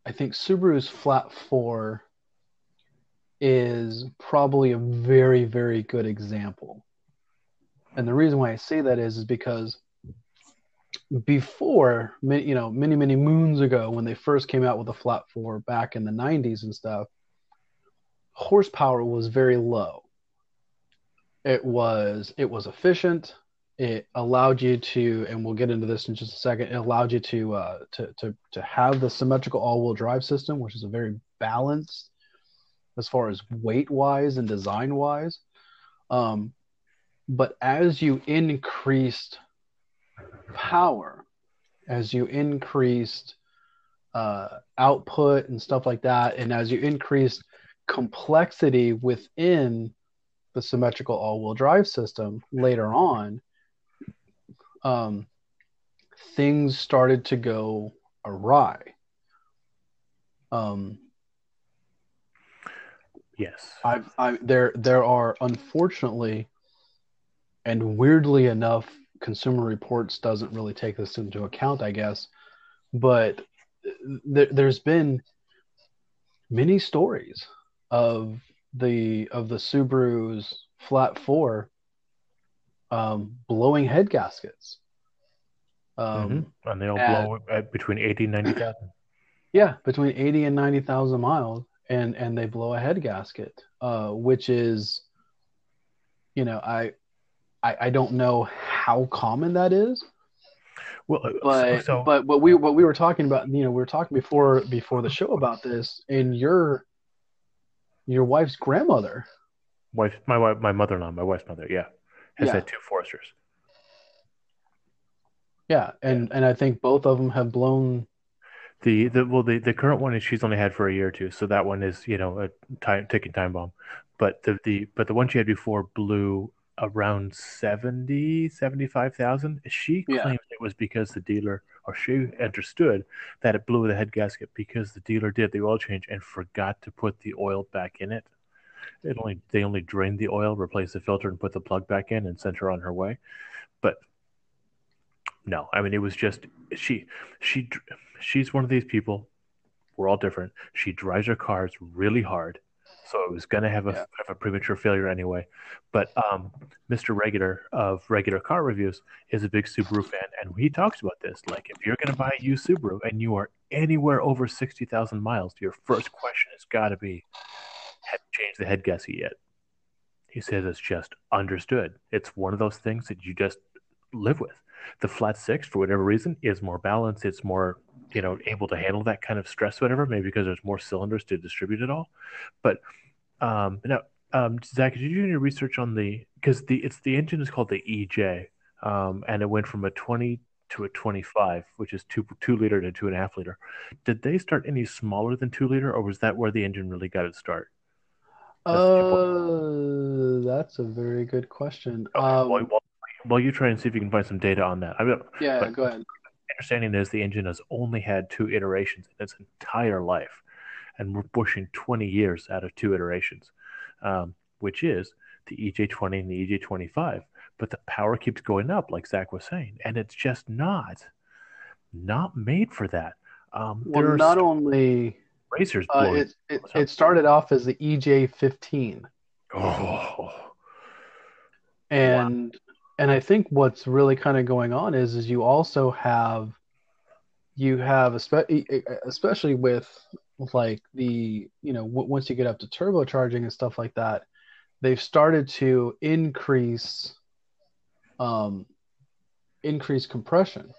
I 0.05 0.13
think 0.13 0.33
Subaru's 0.33 0.89
flat 0.89 1.33
four 1.33 2.06
is 3.41 4.05
probably 4.19 4.73
a 4.73 4.79
very, 4.79 5.45
very 5.45 5.83
good 5.83 6.07
example. 6.07 6.85
And 7.97 8.07
the 8.07 8.15
reason 8.15 8.39
why 8.39 8.53
I 8.53 8.57
say 8.57 8.81
that 8.83 8.99
is, 8.99 9.17
is 9.17 9.25
because 9.25 9.79
before, 11.25 12.17
you 12.23 12.55
know, 12.55 12.71
many, 12.71 12.97
many 12.97 13.17
moons 13.17 13.61
ago, 13.61 13.91
when 13.91 14.05
they 14.05 14.15
first 14.15 14.49
came 14.49 14.65
out 14.65 14.79
with 14.79 14.87
the 14.87 14.95
flat 14.95 15.23
four 15.33 15.61
back 15.61 15.97
in 15.97 16.05
the 16.05 16.11
90s 16.11 16.63
and 16.63 16.75
stuff, 16.75 17.09
horsepower 18.33 19.03
was 19.05 19.29
very 19.29 19.57
low. 19.57 20.03
It 21.45 21.65
was 21.65 22.35
it 22.37 22.51
was 22.51 22.67
efficient. 22.67 23.35
It 23.79 24.09
allowed 24.15 24.61
you 24.61 24.79
to, 24.79 25.27
and 25.29 25.45
we'll 25.45 25.55
get 25.55 25.71
into 25.71 25.87
this 25.87 26.09
in 26.09 26.15
just 26.15 26.33
a 26.33 26.39
second. 26.39 26.69
It 26.69 26.75
allowed 26.75 27.13
you 27.13 27.21
to 27.21 27.55
uh, 27.55 27.79
to 27.93 28.15
to 28.19 28.35
to 28.53 28.63
have 28.63 29.01
the 29.01 29.09
symmetrical 29.09 29.61
all-wheel 29.61 29.95
drive 29.95 30.25
system, 30.25 30.59
which 30.59 30.75
is 30.75 30.83
a 30.83 30.89
very 30.89 31.21
balanced 31.39 32.11
as 32.99 33.09
far 33.09 33.29
as 33.29 33.41
weight 33.51 33.91
wise 33.91 34.37
and 34.37 34.49
design 34.49 34.95
wise. 34.95 35.39
Um, 36.11 36.53
but 37.29 37.57
as 37.61 38.01
you 38.01 38.21
increased 38.27 39.39
power, 40.55 41.25
as 41.89 42.13
you 42.13 42.27
increased 42.27 43.35
uh, 44.15 44.49
output 44.79 45.49
and 45.49 45.61
stuff 45.61 45.87
like 45.87 46.03
that, 46.03 46.37
and 46.37 46.53
as 46.53 46.71
you 46.71 46.79
increased 46.81 47.43
complexity 47.87 48.93
within 48.93 49.93
the 50.55 50.63
symmetrical 50.63 51.17
all-wheel 51.17 51.55
drive 51.55 51.87
system 51.87 52.43
later 52.51 52.93
on, 52.93 53.41
um, 54.83 55.27
things 56.35 56.79
started 56.79 57.25
to 57.27 57.37
go 57.37 57.93
awry. 58.25 58.79
Um, 60.53 60.99
Yes. 63.37 63.75
I've, 63.85 64.09
I 64.19 64.39
there 64.41 64.73
there 64.75 65.05
are 65.05 65.37
unfortunately, 65.41 66.49
and 67.65 67.97
weirdly 67.99 68.47
enough, 68.47 68.87
Consumer 69.21 69.65
Reports 69.65 70.19
doesn't 70.19 70.53
really 70.53 70.75
take 70.75 70.97
this 70.97 71.19
into 71.19 71.45
account, 71.45 71.83
I 71.83 71.91
guess, 71.91 72.29
but 72.93 73.45
th- 74.33 74.51
there's 74.53 74.79
been 74.79 75.23
many 76.51 76.79
stories 76.79 77.47
of 77.91 78.41
the 78.73 79.29
of 79.29 79.49
the 79.49 79.57
Subaru's 79.57 80.67
flat 80.79 81.19
four 81.19 81.71
um, 82.91 83.37
blowing 83.49 83.85
head 83.85 84.11
gaskets. 84.11 84.79
Um, 85.99 86.07
mm-hmm. 86.07 86.71
And 86.71 86.83
they 86.83 86.89
all 86.89 86.99
at, 86.99 87.25
blow 87.25 87.39
at 87.51 87.73
between 87.73 87.99
eighty 87.99 88.25
and 88.25 88.33
ninety 88.33 88.53
thousand. 88.53 88.91
Yeah, 89.53 89.75
between 89.85 90.17
eighty 90.17 90.45
and 90.45 90.55
ninety 90.55 90.81
thousand 90.81 91.21
miles, 91.21 91.65
and 91.89 92.17
and 92.17 92.37
they 92.37 92.47
blow 92.47 92.75
a 92.75 92.81
head 92.81 93.01
gasket, 93.03 93.63
uh, 93.81 94.11
which 94.11 94.49
is, 94.49 95.03
you 96.35 96.45
know, 96.45 96.59
I, 96.59 96.93
I, 97.63 97.77
I 97.83 97.91
don't 97.91 98.13
know 98.13 98.45
how 98.45 99.07
common 99.07 99.55
that 99.55 99.73
is. 99.73 100.05
Well, 101.09 101.21
uh, 101.25 101.31
but 101.43 101.85
so, 101.85 102.03
but 102.05 102.27
what 102.27 102.41
we 102.41 102.55
what 102.55 102.75
we 102.75 102.85
were 102.85 102.93
talking 102.93 103.27
about, 103.27 103.49
you 103.49 103.63
know, 103.63 103.71
we 103.71 103.77
were 103.77 103.87
talking 103.87 104.15
before 104.15 104.63
before 104.63 105.03
the 105.03 105.11
show 105.11 105.35
about 105.35 105.63
this, 105.63 106.03
and 106.09 106.37
your 106.37 106.85
your 108.07 108.25
wife's 108.25 108.57
grandmother, 108.57 109.25
wife, 109.93 110.15
my 110.27 110.39
wife, 110.39 110.59
my 110.61 110.73
mother-in-law, 110.73 111.13
my 111.13 111.23
wife's 111.23 111.45
mother, 111.49 111.67
yeah, 111.71 111.87
has 112.35 112.49
yeah. 112.49 112.55
had 112.55 112.67
two 112.67 112.79
Foresters. 112.89 113.27
Yeah, 115.69 115.93
and 116.03 116.33
and 116.33 116.45
I 116.45 116.55
think 116.55 116.81
both 116.81 117.07
of 117.07 117.19
them 117.19 117.31
have 117.31 117.53
blown 117.53 118.07
the 118.83 119.09
the 119.09 119.27
well 119.27 119.43
the, 119.43 119.59
the 119.59 119.75
current 119.75 120.01
one 120.01 120.15
is 120.15 120.23
she's 120.23 120.45
only 120.45 120.57
had 120.57 120.75
for 120.75 120.89
a 120.89 120.95
year 120.95 121.09
or 121.09 121.13
two, 121.13 121.31
so 121.31 121.47
that 121.47 121.65
one 121.67 121.83
is 121.83 122.07
you 122.07 122.19
know 122.19 122.41
a 122.41 122.51
time 122.81 123.07
ticking 123.09 123.33
time 123.33 123.53
bomb. 123.53 123.73
But 124.19 124.43
the 124.43 124.59
the 124.65 124.87
but 124.95 125.07
the 125.07 125.15
one 125.15 125.29
she 125.29 125.39
had 125.39 125.47
before 125.47 125.85
blew 125.95 126.53
around 126.79 127.35
70 127.35 128.51
75,000 128.51 129.63
she 129.67 130.05
yeah. 130.09 130.23
claims 130.23 130.41
it 130.51 130.61
was 130.61 130.75
because 130.75 131.11
the 131.11 131.21
dealer 131.21 131.63
or 131.87 131.95
she 131.95 132.27
understood 132.43 133.05
that 133.41 133.55
it 133.55 133.65
blew 133.67 133.89
the 133.89 133.95
head 133.95 134.13
gasket 134.13 134.51
because 134.53 134.93
the 134.93 135.01
dealer 135.01 135.31
did 135.31 135.53
the 135.53 135.63
oil 135.63 135.79
change 135.79 136.05
and 136.11 136.23
forgot 136.23 136.81
to 136.83 136.91
put 136.91 137.19
the 137.21 137.33
oil 137.39 137.67
back 137.73 137.97
in 138.01 138.13
it 138.13 138.27
it 139.03 139.17
only 139.19 139.41
they 139.53 139.65
only 139.65 139.81
drained 139.81 140.19
the 140.19 140.29
oil 140.29 140.55
replaced 140.55 140.93
the 140.93 141.01
filter 141.01 141.29
and 141.29 141.41
put 141.41 141.53
the 141.53 141.61
plug 141.61 141.87
back 141.87 142.13
in 142.13 142.27
and 142.27 142.39
sent 142.39 142.59
her 142.59 142.71
on 142.71 142.81
her 142.81 142.93
way 142.93 143.17
but 143.81 143.97
no 145.47 145.69
i 145.73 145.81
mean 145.81 145.95
it 145.95 145.99
was 145.99 146.15
just 146.15 146.47
she 146.75 147.07
she 147.41 147.69
she's 148.21 148.53
one 148.53 148.65
of 148.65 148.71
these 148.71 148.85
people. 148.85 149.29
We're 149.97 150.09
all 150.09 150.17
different. 150.17 150.53
She 150.75 150.93
drives 150.93 151.27
her 151.27 151.37
cars 151.37 151.73
really 151.81 152.23
hard, 152.23 152.59
so 153.11 153.23
it 153.25 153.33
was 153.33 153.47
going 153.47 153.63
to 153.63 153.71
have 153.71 153.87
a, 153.87 153.93
yeah. 153.93 154.05
have 154.19 154.29
a 154.29 154.35
premature 154.35 154.77
failure 154.77 155.09
anyway. 155.09 155.47
But 155.93 156.13
um, 156.31 156.51
Mr. 156.91 157.17
Regular 157.17 157.63
of 157.73 158.05
Regular 158.11 158.41
Car 158.41 158.63
Reviews 158.63 159.01
is 159.31 159.43
a 159.45 159.49
big 159.49 159.65
Subaru 159.65 160.05
fan, 160.05 160.29
and 160.43 160.53
he 160.59 160.69
talks 160.69 161.01
about 161.01 161.19
this. 161.23 161.41
Like, 161.49 161.71
if 161.71 161.87
you're 161.87 161.97
going 162.05 162.15
to 162.15 162.19
buy 162.19 162.33
a 162.39 162.43
used 162.43 162.67
Subaru 162.67 162.99
and 163.09 163.21
you 163.21 163.37
are 163.37 163.51
anywhere 163.71 164.21
over 164.21 164.47
sixty 164.47 164.85
thousand 164.85 165.23
miles, 165.23 165.55
your 165.61 165.75
first 165.85 166.13
question 166.13 166.51
has 166.55 166.65
got 166.65 166.91
to 166.91 166.97
be, 166.99 167.25
"Have 168.11 168.21
you 168.21 168.45
changed 168.45 168.61
the 168.61 168.67
head 168.67 168.85
gasket 168.85 169.19
yet?" 169.19 169.33
He 170.29 170.43
says 170.43 170.67
it's 170.67 170.79
just 170.79 171.15
understood. 171.33 171.95
It's 172.13 172.37
one 172.37 172.53
of 172.53 172.59
those 172.59 172.77
things 172.77 173.09
that 173.09 173.25
you 173.25 173.33
just 173.33 173.59
live 174.13 174.41
with. 174.41 174.53
The 175.01 175.09
flat 175.09 175.37
six, 175.37 175.67
for 175.67 175.79
whatever 175.79 176.03
reason, 176.03 176.37
is 176.43 176.63
more 176.63 176.79
balanced. 176.79 177.25
It's 177.25 177.45
more 177.45 177.79
you 178.13 178.23
know 178.23 178.39
able 178.47 178.69
to 178.69 178.77
handle 178.77 179.03
that 179.05 179.23
kind 179.23 179.39
of 179.39 179.49
stress, 179.49 179.81
whatever. 179.81 180.07
Maybe 180.07 180.25
because 180.25 180.47
there's 180.47 180.65
more 180.65 180.79
cylinders 180.79 181.25
to 181.25 181.37
distribute 181.37 181.83
it 181.83 181.91
all. 181.91 182.09
But 182.63 182.81
um, 183.41 183.81
now, 183.85 184.01
um, 184.33 184.59
Zach, 184.65 184.95
did 184.95 185.03
you 185.03 185.15
do 185.15 185.25
any 185.25 185.37
research 185.37 185.79
on 185.79 185.95
the 185.95 186.27
because 186.35 186.65
the 186.65 186.77
it's 186.77 187.01
the 187.01 187.17
engine 187.17 187.41
is 187.41 187.51
called 187.51 187.69
the 187.69 187.83
EJ, 187.89 188.47
um, 188.83 189.25
and 189.29 189.43
it 189.43 189.51
went 189.51 189.67
from 189.67 189.85
a 189.85 189.91
20 189.91 190.41
to 190.69 190.85
a 190.85 190.89
25, 190.89 191.65
which 191.77 191.93
is 191.93 192.05
two 192.05 192.27
two 192.41 192.57
liter 192.57 192.81
to 192.81 192.93
two 192.93 193.07
and 193.07 193.17
a 193.17 193.19
half 193.19 193.37
liter. 193.37 193.59
Did 194.05 194.23
they 194.23 194.39
start 194.39 194.65
any 194.67 194.85
smaller 194.85 195.37
than 195.37 195.51
two 195.51 195.69
liter, 195.69 195.93
or 195.93 196.03
was 196.03 196.19
that 196.21 196.37
where 196.37 196.51
the 196.51 196.65
engine 196.65 196.91
really 196.91 197.09
got 197.09 197.25
its 197.25 197.39
start? 197.39 197.69
uh, 198.67 200.41
that's 200.45 200.79
a 200.81 200.85
very 200.85 201.25
good 201.25 201.49
question. 201.49 202.09
Okay, 202.15 202.27
um, 202.27 202.49
well, 202.49 202.83
well, 203.29 203.41
you 203.41 203.53
try 203.53 203.69
and 203.69 203.81
see 203.81 203.89
if 203.89 203.95
you 203.95 204.01
can 204.01 204.11
find 204.11 204.27
some 204.27 204.39
data 204.39 204.63
on 204.63 204.81
that. 204.81 204.97
I 204.99 205.05
mean, 205.05 205.21
yeah, 205.41 205.69
go 205.71 205.85
ahead 205.85 206.05
understanding 206.57 206.95
is 206.95 207.09
the 207.09 207.23
engine 207.23 207.47
has 207.47 207.61
only 207.71 208.01
had 208.01 208.31
two 208.31 208.51
iterations 208.51 209.07
in 209.19 209.25
its 209.25 209.35
entire 209.39 210.01
life, 210.01 210.43
and 210.99 211.15
we're 211.15 211.23
pushing 211.23 211.69
20 211.73 212.07
years 212.07 212.49
out 212.51 212.65
of 212.65 212.75
two 212.75 212.95
iterations, 212.95 213.51
um, 214.03 214.35
which 214.61 214.83
is 214.83 215.13
the 215.47 215.57
EJ20 215.57 216.21
and 216.21 216.31
the 216.31 216.59
EJ25. 216.59 217.23
But 217.59 217.71
the 217.71 217.79
power 217.87 218.17
keeps 218.17 218.41
going 218.41 218.71
up, 218.71 218.91
like 218.91 219.07
Zach 219.07 219.33
was 219.33 219.45
saying, 219.45 219.79
and 219.85 219.97
it's 219.97 220.15
just 220.15 220.49
not 220.49 221.07
not 221.93 222.37
made 222.37 222.73
for 222.73 222.87
that. 222.89 223.15
Um, 223.53 223.83
well, 223.87 224.17
not 224.17 224.37
only 224.37 225.17
racers, 225.51 225.87
uh, 225.95 226.13
it, 226.15 226.35
it, 226.51 226.61
it 226.75 226.91
started 226.91 227.25
off 227.25 227.53
as 227.53 227.65
the 227.65 227.75
EJ15. 227.75 229.05
Oh, 229.55 230.31
and 231.89 232.53
wow 232.53 232.66
and 232.99 233.11
I 233.11 233.21
think 233.21 233.47
what's 233.51 233.87
really 233.87 234.17
kind 234.17 234.37
of 234.37 234.47
going 234.47 234.73
on 234.73 234.95
is 234.95 235.15
is 235.15 235.29
you 235.29 235.43
also 235.43 235.91
have 235.91 236.53
you 237.55 237.79
have 237.79 238.15
especially 238.15 239.55
with 239.55 239.89
like 240.53 240.83
the 240.95 241.49
you 241.63 241.73
know 241.73 241.85
once 241.85 242.29
you 242.29 242.37
get 242.37 242.47
up 242.47 242.59
to 242.61 242.67
turbocharging 242.67 243.37
and 243.37 243.53
stuff 243.53 243.79
like 243.79 243.95
that 243.95 244.23
they've 244.83 245.01
started 245.01 245.49
to 245.49 245.97
increase 246.01 247.15
um 248.19 248.67
increase 249.63 250.07
compression. 250.07 250.73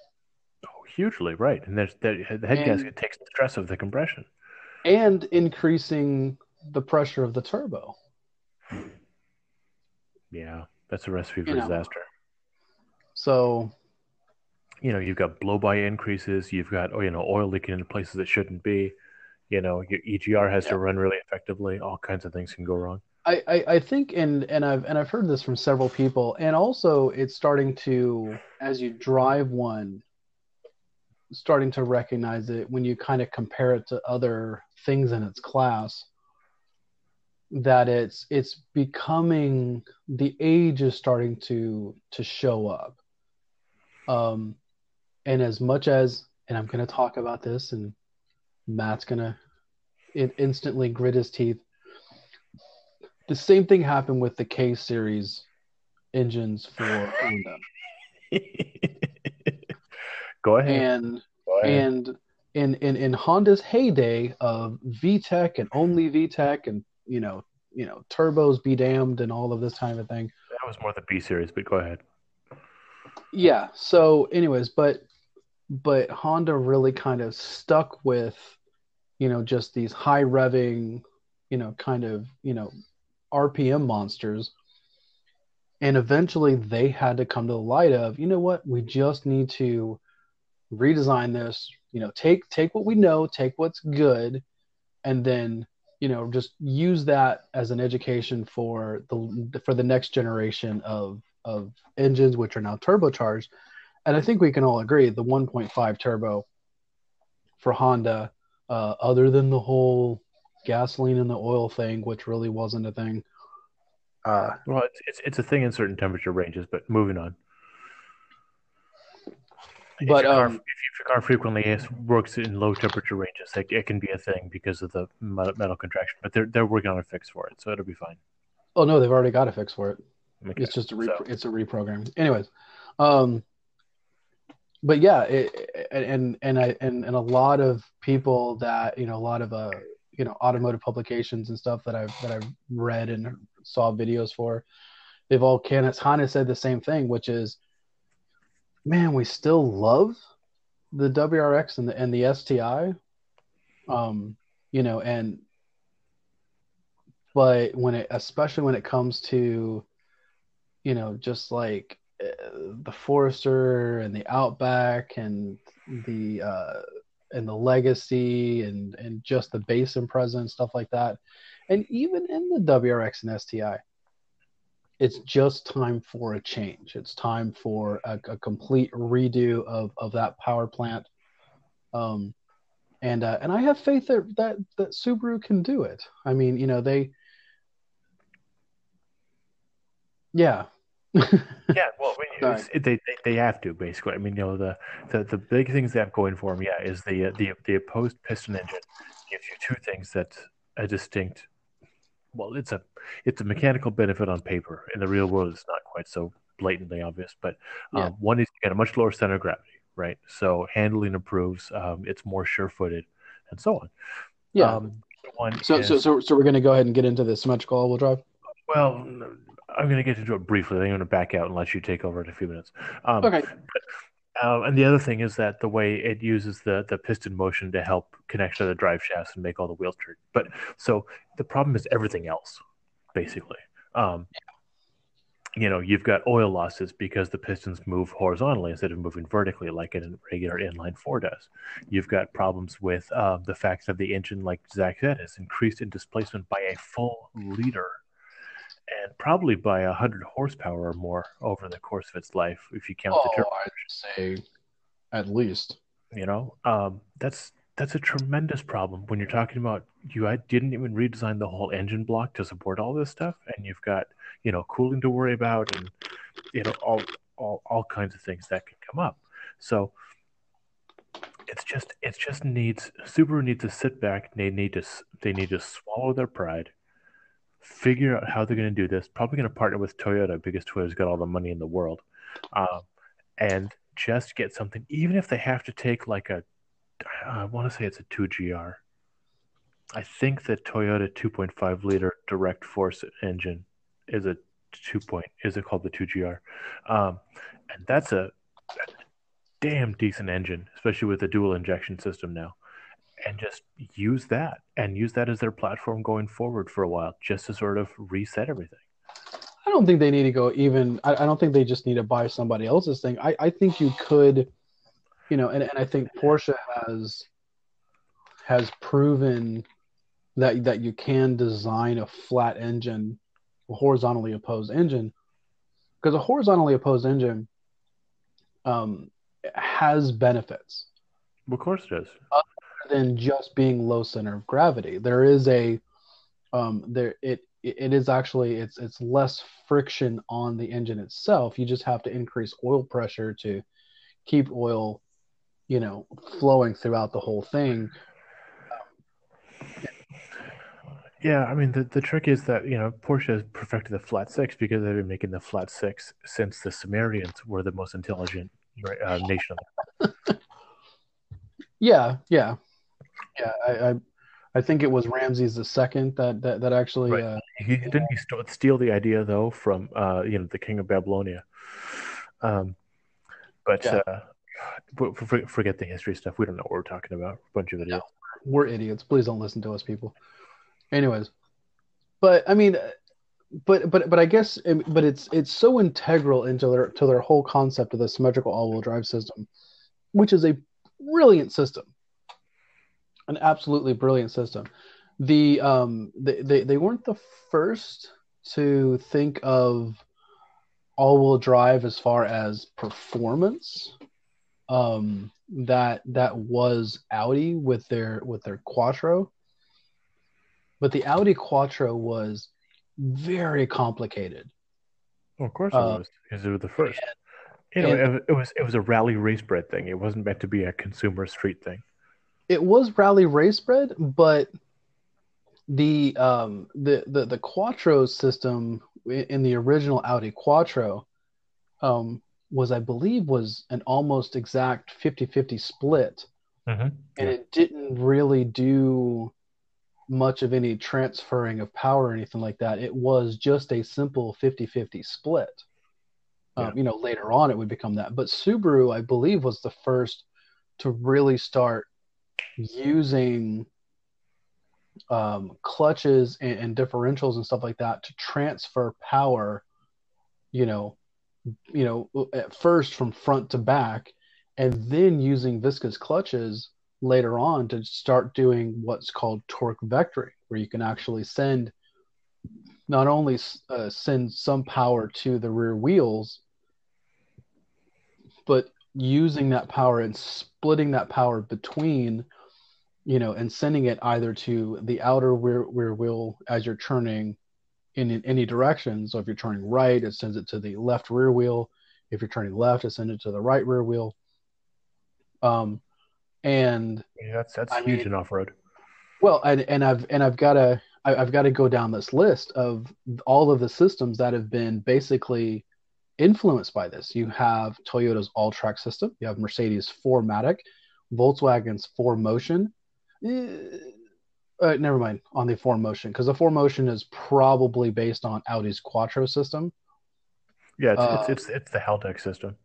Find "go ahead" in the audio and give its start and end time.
60.43-60.81, 61.45-61.83, 71.63-71.99, 216.61-216.85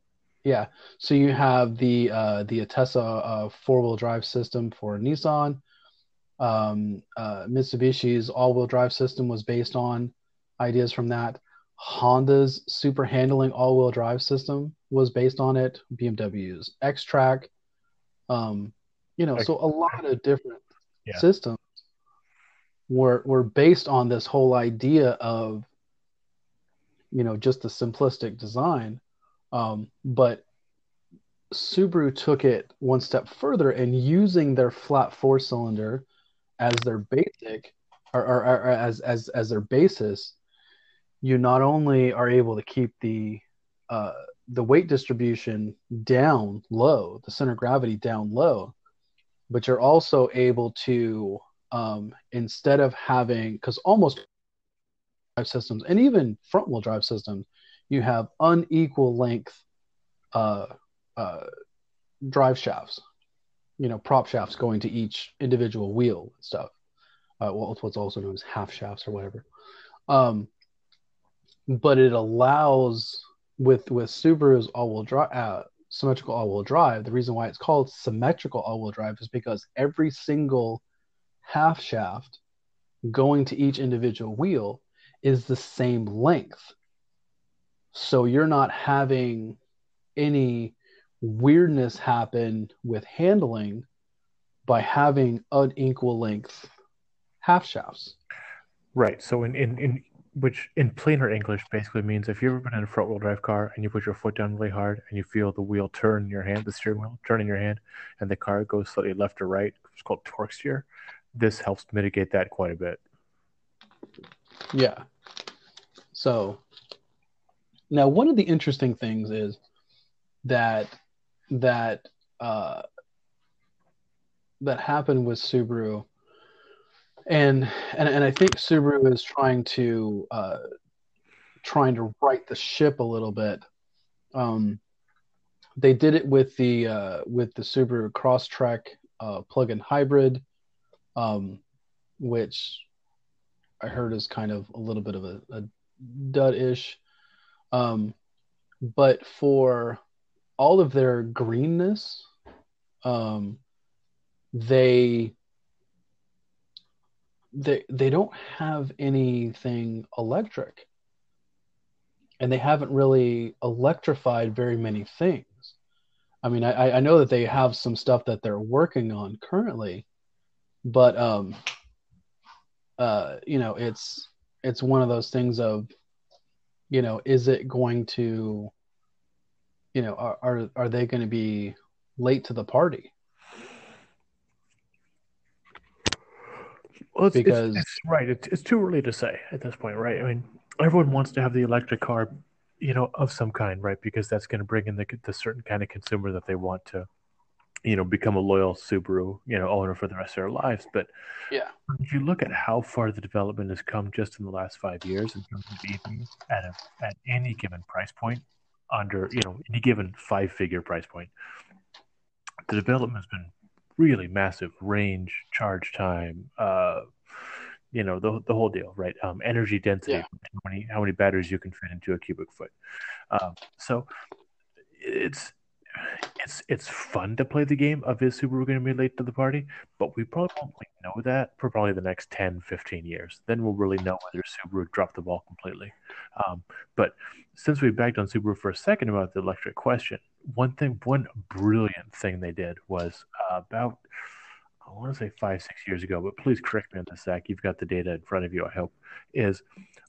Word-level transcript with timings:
Yeah. 0.43 0.67
So 0.99 1.13
you 1.15 1.33
have 1.33 1.77
the 1.77 2.11
uh, 2.11 2.43
the 2.45 2.61
ATTESA 2.65 3.23
uh, 3.25 3.49
four-wheel 3.65 3.97
drive 3.97 4.25
system 4.25 4.71
for 4.71 4.99
Nissan. 4.99 5.61
Um, 6.39 7.03
uh, 7.19 7.45
Mitsubishi's 7.47 8.31
all-wheel 8.31 8.67
drive 8.67 8.95
system 8.95 9.29
was 9.29 9.43
based 9.43 9.77
on 9.77 10.15
ideas 10.61 10.93
from 10.93 11.09
that. 11.09 11.41
Honda's 11.83 12.63
super 12.69 13.05
handling 13.05 13.51
all-wheel 13.51 13.91
drive 13.91 14.23
system 14.23 14.73
was 14.91 15.11
based 15.11 15.41
on 15.41 15.57
it. 15.57 15.81
BMW's 15.97 16.77
X-Track. 16.81 17.51
Um, 18.29 18.73
you 19.17 19.27
know, 19.27 19.37
so 19.39 19.55
a 19.55 19.67
lot 19.67 20.05
of 20.05 20.23
different 20.23 20.63
Yeah. 21.05 21.19
systems 21.19 21.59
were 22.89 23.23
were 23.27 23.43
based 23.43 23.89
on 23.89 24.09
this 24.09 24.27
whole 24.27 24.55
idea 24.55 25.11
of 25.13 25.65
you 27.11 27.25
know 27.25 27.37
just 27.37 27.63
the 27.63 27.69
simplistic 27.69 28.39
design 28.39 29.01
um, 29.53 29.91
but 30.05 30.45
Subaru 31.53 32.15
took 32.15 32.45
it 32.45 32.73
one 32.79 33.01
step 33.01 33.29
further 33.29 33.71
and 33.73 33.99
using 33.99 34.55
their 34.55 34.71
flat 34.71 35.13
four 35.13 35.39
cylinder 35.39 36.05
as 36.59 36.75
their 36.85 36.99
basic 36.99 37.75
or, 38.15 38.25
or, 38.25 38.45
or 38.45 38.71
as, 38.71 39.01
as 39.01 39.29
as 39.31 39.49
their 39.49 39.61
basis, 39.61 40.35
you 41.23 41.39
not 41.39 41.63
only 41.63 42.13
are 42.13 42.29
able 42.29 42.57
to 42.57 42.63
keep 42.63 42.93
the 43.01 43.41
uh, 43.89 44.13
the 44.49 44.63
weight 44.63 44.89
distribution 44.89 45.75
down 46.05 46.63
low, 46.71 47.21
the 47.25 47.31
center 47.31 47.53
of 47.53 47.59
gravity 47.59 47.97
down 47.97 48.31
low, 48.31 48.75
but 49.49 49.67
you're 49.67 49.81
also 49.81 50.29
able 50.35 50.73
to 50.73 51.39
um, 51.71 52.15
instead 52.33 52.81
of 52.81 52.93
having 52.95 53.55
because 53.55 53.79
almost 53.79 54.21
drive 55.37 55.47
systems 55.47 55.83
and 55.89 55.99
even 55.99 56.37
front 56.51 56.69
wheel 56.69 56.81
drive 56.81 57.05
systems 57.05 57.47
you 57.89 58.01
have 58.03 58.29
unequal 58.41 59.17
length 59.17 59.63
uh, 60.33 60.67
uh, 61.17 61.45
drive 62.31 62.59
shafts, 62.59 63.01
you 63.79 63.89
know, 63.89 63.99
prop 63.99 64.27
shafts 64.27 64.57
going 64.57 64.81
to 64.81 64.89
each 64.89 65.35
individual 65.41 65.93
wheel 65.93 66.33
and 66.35 66.45
stuff. 66.45 66.71
Uh, 67.39 67.53
well, 67.53 67.73
it's 67.73 67.83
what's 67.83 67.99
also 67.99 68.21
known 68.21 68.33
as 68.33 68.43
half 68.43 68.73
shafts 68.73 69.07
or 69.07 69.11
whatever. 69.11 69.45
Um, 70.09 70.49
but 71.69 71.99
it 71.99 72.13
allows 72.13 73.25
with 73.59 73.91
with 73.91 74.11
Subaru's 74.11 74.69
all-wheel 74.69 75.05
drive, 75.05 75.33
uh, 75.33 75.63
symmetrical 75.89 76.35
all-wheel 76.35 76.63
drive. 76.63 77.05
The 77.05 77.13
reason 77.13 77.35
why 77.35 77.49
it's 77.49 77.59
called 77.59 77.91
symmetrical 77.91 78.61
all-wheel 78.61 78.93
drive 78.93 79.17
is 79.21 79.29
because 79.29 79.67
every 79.77 80.11
single 80.11 80.83
half 81.41 81.81
shaft 81.81 82.39
going 83.11 83.45
to 83.47 83.57
each 83.57 83.79
individual 83.79 84.35
wheel 84.37 84.81
is 85.23 85.45
the 85.45 85.57
same 85.57 86.05
length. 86.07 86.73
So 87.93 88.25
you're 88.25 88.47
not 88.47 88.71
having 88.71 89.57
any 90.17 90.75
weirdness 91.21 91.97
happen 91.97 92.71
with 92.83 93.05
handling 93.05 93.85
by 94.67 94.81
having 94.81 95.45
unequal 95.53 96.19
length 96.19 96.69
half 97.41 97.67
shafts. 97.67 98.17
Right. 98.95 99.23
So 99.23 99.45
in, 99.45 99.55
in, 99.55 99.79
in 99.79 100.05
which 100.35 100.71
in 100.77 100.91
plainer 100.91 101.31
English 101.31 101.63
basically 101.71 102.03
means 102.03 102.29
if 102.29 102.41
you've 102.41 102.53
ever 102.53 102.61
been 102.61 102.75
in 102.75 102.85
a 102.85 102.87
front 102.87 103.11
wheel 103.11 103.19
drive 103.19 103.43
car 103.43 103.73
and 103.75 103.85
you 103.85 103.91
put 103.91 104.07
your 104.07 104.15
foot 104.15 104.35
down 104.37 104.57
really 104.57 104.71
hard 104.71 105.03
and 105.09 105.19
you 105.19 105.25
feel 105.25 105.53
the 105.53 105.61
wheel 105.61 105.89
turn 105.89 106.25
in 106.25 106.31
your 106.31 106.43
hand, 106.43 106.65
the 106.65 106.73
steering 106.73 107.01
wheel 107.01 107.19
turn 107.27 107.41
in 107.41 107.47
your 107.47 107.59
hand, 107.59 107.81
and 108.21 108.31
the 108.31 108.37
car 108.37 108.65
goes 108.65 108.89
slightly 108.89 109.13
left 109.13 109.43
or 109.43 109.49
right, 109.49 109.75
it's 109.93 110.03
called 110.03 110.25
torque 110.25 110.53
steer. 110.53 110.87
This 111.35 111.61
helps 111.61 111.87
mitigate 111.93 112.33
that 112.33 112.51
quite 112.51 112.73
a 112.73 112.77
bit. 112.77 113.01
Yeah. 114.73 115.03
So 116.13 116.61
now 117.91 118.09
one 118.09 118.29
of 118.29 118.37
the 118.37 118.43
interesting 118.43 118.95
things 118.95 119.31
is 119.31 119.59
that 120.45 120.89
that 121.51 122.09
uh, 122.41 122.83
that 124.63 124.81
happened 124.81 125.27
with 125.27 125.39
Subaru, 125.39 126.05
and 127.27 127.69
and 127.97 128.09
and 128.09 128.25
I 128.25 128.31
think 128.31 128.57
Subaru 128.57 129.13
is 129.13 129.23
trying 129.23 129.65
to 129.65 130.27
uh, 130.31 130.59
trying 131.63 131.95
to 131.97 132.15
right 132.21 132.47
the 132.47 132.57
ship 132.57 133.01
a 133.01 133.05
little 133.05 133.33
bit. 133.33 133.63
Um, 134.35 134.81
they 135.77 135.95
did 135.95 136.15
it 136.15 136.27
with 136.27 136.57
the 136.57 136.87
uh, 136.87 137.21
with 137.27 137.55
the 137.55 137.63
Subaru 137.63 138.11
Crosstrek 138.11 138.87
uh, 139.21 139.43
plug-in 139.43 139.79
hybrid, 139.79 140.43
um, 141.17 141.61
which 142.19 142.81
I 143.81 143.89
heard 143.89 144.13
is 144.13 144.27
kind 144.27 144.53
of 144.53 144.67
a 144.75 144.79
little 144.79 145.03
bit 145.03 145.15
of 145.15 145.25
a, 145.25 145.41
a 145.51 145.63
dud-ish. 146.31 146.99
Um, 147.73 148.15
but 148.81 149.25
for 149.25 149.99
all 150.57 150.81
of 150.81 150.93
their 150.93 151.23
greenness, 151.23 152.25
um, 153.05 153.59
they 154.53 155.35
they 157.53 157.85
they 157.91 158.11
don't 158.11 158.35
have 158.59 158.91
anything 158.99 160.07
electric, 160.17 160.87
and 162.41 162.51
they 162.51 162.59
haven't 162.59 162.91
really 162.91 163.55
electrified 163.63 164.57
very 164.57 164.77
many 164.77 165.05
things. 165.19 165.47
I 166.43 166.49
mean, 166.49 166.65
I, 166.65 166.93
I 166.93 167.01
know 167.01 167.19
that 167.21 167.31
they 167.31 167.45
have 167.45 167.77
some 167.77 167.95
stuff 167.95 168.25
that 168.25 168.43
they're 168.43 168.59
working 168.59 169.13
on 169.13 169.39
currently, 169.41 170.07
but 170.85 171.17
um, 171.17 171.55
uh, 172.99 173.37
you 173.47 173.59
know, 173.59 173.75
it's 173.77 174.29
it's 174.65 174.83
one 174.83 175.03
of 175.03 175.09
those 175.09 175.31
things 175.31 175.61
of, 175.61 175.89
you 176.91 177.03
know, 177.03 177.21
is 177.25 177.49
it 177.49 177.69
going 177.69 178.07
to, 178.07 178.71
you 179.95 180.03
know, 180.03 180.15
are 180.15 180.39
are, 180.43 180.71
are 180.75 180.89
they 180.89 181.07
going 181.07 181.21
to 181.21 181.27
be 181.27 181.75
late 182.19 182.45
to 182.45 182.53
the 182.53 182.65
party? 182.65 183.13
Well, 187.15 187.27
it's, 187.27 187.37
because 187.37 187.77
it's, 187.77 187.79
it's 187.79 187.99
right. 188.07 188.29
It's, 188.29 188.49
it's 188.49 188.63
too 188.63 188.85
early 188.85 189.03
to 189.03 189.13
say 189.13 189.41
at 189.51 189.61
this 189.61 189.77
point, 189.77 189.97
right? 189.97 190.21
I 190.21 190.23
mean, 190.23 190.45
everyone 190.81 191.13
wants 191.13 191.33
to 191.33 191.43
have 191.43 191.53
the 191.53 191.63
electric 191.63 192.01
car, 192.01 192.31
you 192.79 192.95
know, 192.95 193.11
of 193.15 193.31
some 193.31 193.51
kind, 193.51 193.83
right? 193.83 194.01
Because 194.01 194.29
that's 194.29 194.47
going 194.47 194.61
to 194.61 194.65
bring 194.65 194.87
in 194.87 194.97
the, 194.97 195.07
the 195.25 195.33
certain 195.33 195.63
kind 195.63 195.83
of 195.83 195.89
consumer 195.89 196.33
that 196.33 196.47
they 196.47 196.55
want 196.55 196.85
to, 196.87 197.07
you 197.85 197.97
know, 197.97 198.05
become 198.05 198.37
a 198.37 198.41
loyal 198.41 198.75
Subaru, 198.75 199.41
you 199.47 199.59
know, 199.59 199.69
owner 199.69 199.95
for 199.95 200.09
the 200.09 200.15
rest 200.15 200.31
of 200.31 200.37
their 200.37 200.51
lives. 200.51 200.87
But 200.93 201.07
yeah, 201.51 201.69
if 202.01 202.13
you 202.13 202.21
look 202.21 202.43
at 202.43 202.53
how 202.53 202.81
far 202.81 203.13
the 203.13 203.21
development 203.21 203.71
has 203.71 203.83
come 203.83 204.11
just 204.15 204.39
in 204.39 204.47
the 204.47 204.53
last 204.53 204.79
five 204.79 205.05
years 205.05 205.35
in 205.35 205.43
terms 205.43 205.65
of 205.71 205.79
EVs 205.79 206.29
at 206.51 206.65
a, 206.65 207.05
at 207.05 207.17
any 207.29 207.55
given 207.55 207.83
price 207.89 208.13
point, 208.13 208.41
under 208.91 209.29
you 209.33 209.41
know 209.45 209.59
any 209.71 209.81
given 209.81 210.15
five 210.17 210.53
figure 210.53 210.81
price 210.81 211.07
point, 211.07 211.29
the 212.69 212.77
development 212.77 213.17
has 213.17 213.27
been 213.27 213.47
really 213.97 214.29
massive. 214.29 214.73
Range, 214.81 215.33
charge 215.53 215.93
time, 215.93 216.51
uh, 216.59 217.03
you 217.93 218.03
know 218.03 218.19
the 218.19 218.41
the 218.47 218.55
whole 218.55 218.69
deal, 218.69 218.93
right? 218.97 219.15
Um, 219.23 219.41
energy 219.45 219.79
density, 219.79 220.13
yeah. 220.13 220.23
how 220.23 220.71
many 220.71 220.87
how 220.91 221.01
many 221.01 221.13
batteries 221.13 221.51
you 221.51 221.59
can 221.59 221.71
fit 221.71 221.91
into 221.91 222.13
a 222.13 222.19
cubic 222.19 222.53
foot. 222.53 222.71
Um, 223.31 223.55
so 223.79 224.07
it's 225.01 225.53
it's 226.41 226.63
it's 226.69 226.89
fun 226.89 227.37
to 227.37 227.45
play 227.45 227.65
the 227.65 227.77
game 227.77 228.03
of 228.05 228.23
is 228.23 228.41
Subaru 228.41 228.67
going 228.67 228.79
to 228.79 228.85
be 228.85 228.95
late 228.95 229.17
to 229.19 229.23
the 229.23 229.33
party, 229.33 229.67
but 229.99 230.17
we 230.17 230.25
probably 230.25 230.55
won't 230.61 230.75
know 231.05 231.23
that 231.25 231.51
for 231.59 231.71
probably 231.71 231.93
the 231.93 232.01
next 232.01 232.31
10, 232.31 232.63
15 232.63 233.05
years. 233.05 233.41
Then 233.47 233.63
we'll 233.63 233.75
really 233.75 234.03
know 234.03 234.19
whether 234.25 234.43
Subaru 234.45 234.91
dropped 234.93 235.17
the 235.17 235.23
ball 235.23 235.45
completely. 235.47 235.93
Um, 236.47 236.63
but 236.97 237.13
since 237.55 237.81
we 237.83 237.91
bagged 237.91 238.19
on 238.19 238.27
Subaru 238.27 238.57
for 238.57 238.71
a 238.71 238.77
second 238.77 239.11
about 239.11 239.35
the 239.35 239.41
electric 239.41 239.75
question, 239.75 240.19
one 240.55 240.73
thing, 240.73 241.01
one 241.05 241.27
brilliant 241.49 242.15
thing 242.15 242.41
they 242.41 242.53
did 242.53 242.79
was 242.89 243.25
uh, 243.51 243.59
about 243.59 243.99
I 244.87 244.91
want 244.95 245.13
to 245.13 245.19
say 245.19 245.31
five, 245.41 245.63
six 245.63 245.87
years 245.87 246.03
ago, 246.03 246.21
but 246.21 246.37
please 246.37 246.61
correct 246.61 246.93
me 246.93 246.99
on 246.99 247.07
this, 247.11 247.23
Zach. 247.23 247.49
You've 247.49 247.63
got 247.63 247.79
the 247.79 247.87
data 247.87 248.13
in 248.13 248.21
front 248.23 248.45
of 248.45 248.53
you, 248.53 248.67
I 248.67 248.71
hope. 248.71 248.93
Is 249.33 249.63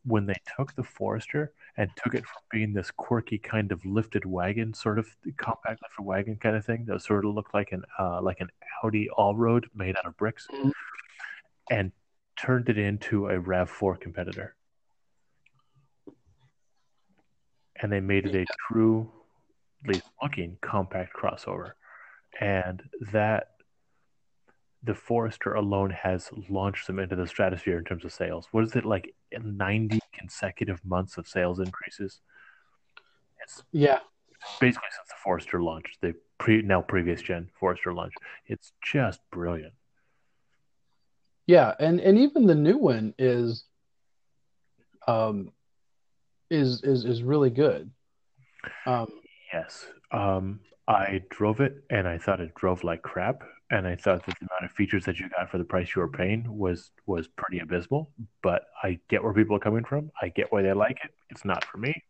when 0.04 0.26
they 0.26 0.36
took 0.58 0.76
the 0.76 0.84
Forester 0.84 1.54
and 1.78 1.90
took 2.04 2.16
it 2.16 2.26
from 2.26 2.42
being 2.52 2.74
this 2.74 2.92
quirky 2.92 3.38
kind 3.38 3.72
of 3.72 3.86
lifted 3.86 4.26
wagon, 4.26 4.74
sort 4.74 5.00
of 5.00 5.08
compact 5.38 5.82
lifted 5.82 6.04
wagon 6.04 6.36
kind 6.38 6.56
of 6.56 6.66
thing 6.66 6.86
that 6.86 7.02
sort 7.02 7.26
of 7.26 7.34
looked 7.34 7.54
like 7.54 7.72
an 7.72 7.84
uh, 8.00 8.22
like 8.22 8.40
an 8.40 8.50
Audi 8.84 9.10
all 9.10 9.36
road 9.36 9.68
made 9.76 9.96
out 9.96 10.06
of 10.06 10.18
bricks, 10.18 10.48
mm-hmm. 10.52 10.70
and 11.70 11.92
turned 12.38 12.70
it 12.70 12.78
into 12.78 13.28
a 13.28 13.40
Rav 13.40 13.70
Four 13.70 13.96
competitor. 13.96 14.56
And 17.82 17.92
they 17.92 18.00
made 18.00 18.26
it 18.26 18.36
a 18.36 18.46
true, 18.68 19.12
least 19.88 20.10
looking, 20.22 20.58
compact 20.62 21.14
crossover, 21.16 21.72
and 22.40 22.84
that 23.12 23.48
the 24.84 24.94
Forester 24.94 25.54
alone 25.54 25.92
has 25.92 26.30
launched 26.50 26.88
them 26.88 27.00
into 27.00 27.16
the 27.16 27.28
stratosphere 27.28 27.78
in 27.78 27.86
terms 27.86 28.04
of 28.04 28.12
sales. 28.12 28.48
What 28.52 28.64
is 28.66 28.76
it 28.76 28.86
like? 28.86 29.16
Ninety 29.42 30.00
consecutive 30.14 30.84
months 30.86 31.18
of 31.18 31.28
sales 31.28 31.60
increases. 31.60 32.20
It's 33.42 33.64
yeah, 33.72 34.00
basically 34.60 34.90
since 34.96 35.08
the 35.08 35.16
Forester 35.24 35.62
launched, 35.62 36.00
the 36.02 36.16
pre 36.38 36.62
now 36.62 36.82
previous 36.82 37.22
gen 37.22 37.50
Forester 37.60 37.94
launch. 37.94 38.14
It's 38.46 38.74
just 38.84 39.20
brilliant. 39.32 39.74
Yeah, 41.48 41.74
and 41.80 42.00
and 42.00 42.18
even 42.18 42.46
the 42.46 42.56
new 42.56 42.78
one 42.78 43.14
is, 43.18 43.66
um, 45.08 45.52
is 46.50 46.84
is 46.84 47.06
is 47.06 47.24
really 47.24 47.50
good. 47.50 47.92
Um, 48.86 49.08
yes, 49.54 49.86
um, 50.12 50.60
I 50.88 51.22
drove 51.30 51.62
it 51.62 51.84
and 51.90 52.08
I 52.08 52.18
thought 52.18 52.42
it 52.42 52.54
drove 52.56 52.84
like 52.84 53.02
crap 53.02 53.44
and 53.72 53.88
I 53.88 53.96
thought 53.96 54.26
that 54.26 54.36
the 54.40 54.48
amount 54.52 54.66
of 54.66 54.72
features 54.72 55.06
that 55.06 55.20
you 55.20 55.30
got 55.30 55.50
for 55.50 55.58
the 55.58 55.64
price 55.64 55.96
you 55.96 56.02
were 56.02 56.10
paying 56.10 56.46
was 56.58 56.92
was 57.06 57.28
pretty 57.28 57.60
abysmal. 57.60 58.12
But 58.42 58.64
I 58.84 59.00
get 59.10 59.24
where 59.24 59.34
people 59.34 59.56
are 59.56 59.60
coming 59.60 59.84
from. 59.84 60.12
I 60.22 60.30
get 60.30 60.52
why 60.52 60.62
they 60.62 60.74
like 60.74 61.00
it. 61.04 61.12
It's 61.30 61.46
not 61.46 61.64
for 61.66 61.78
me. 61.78 62.04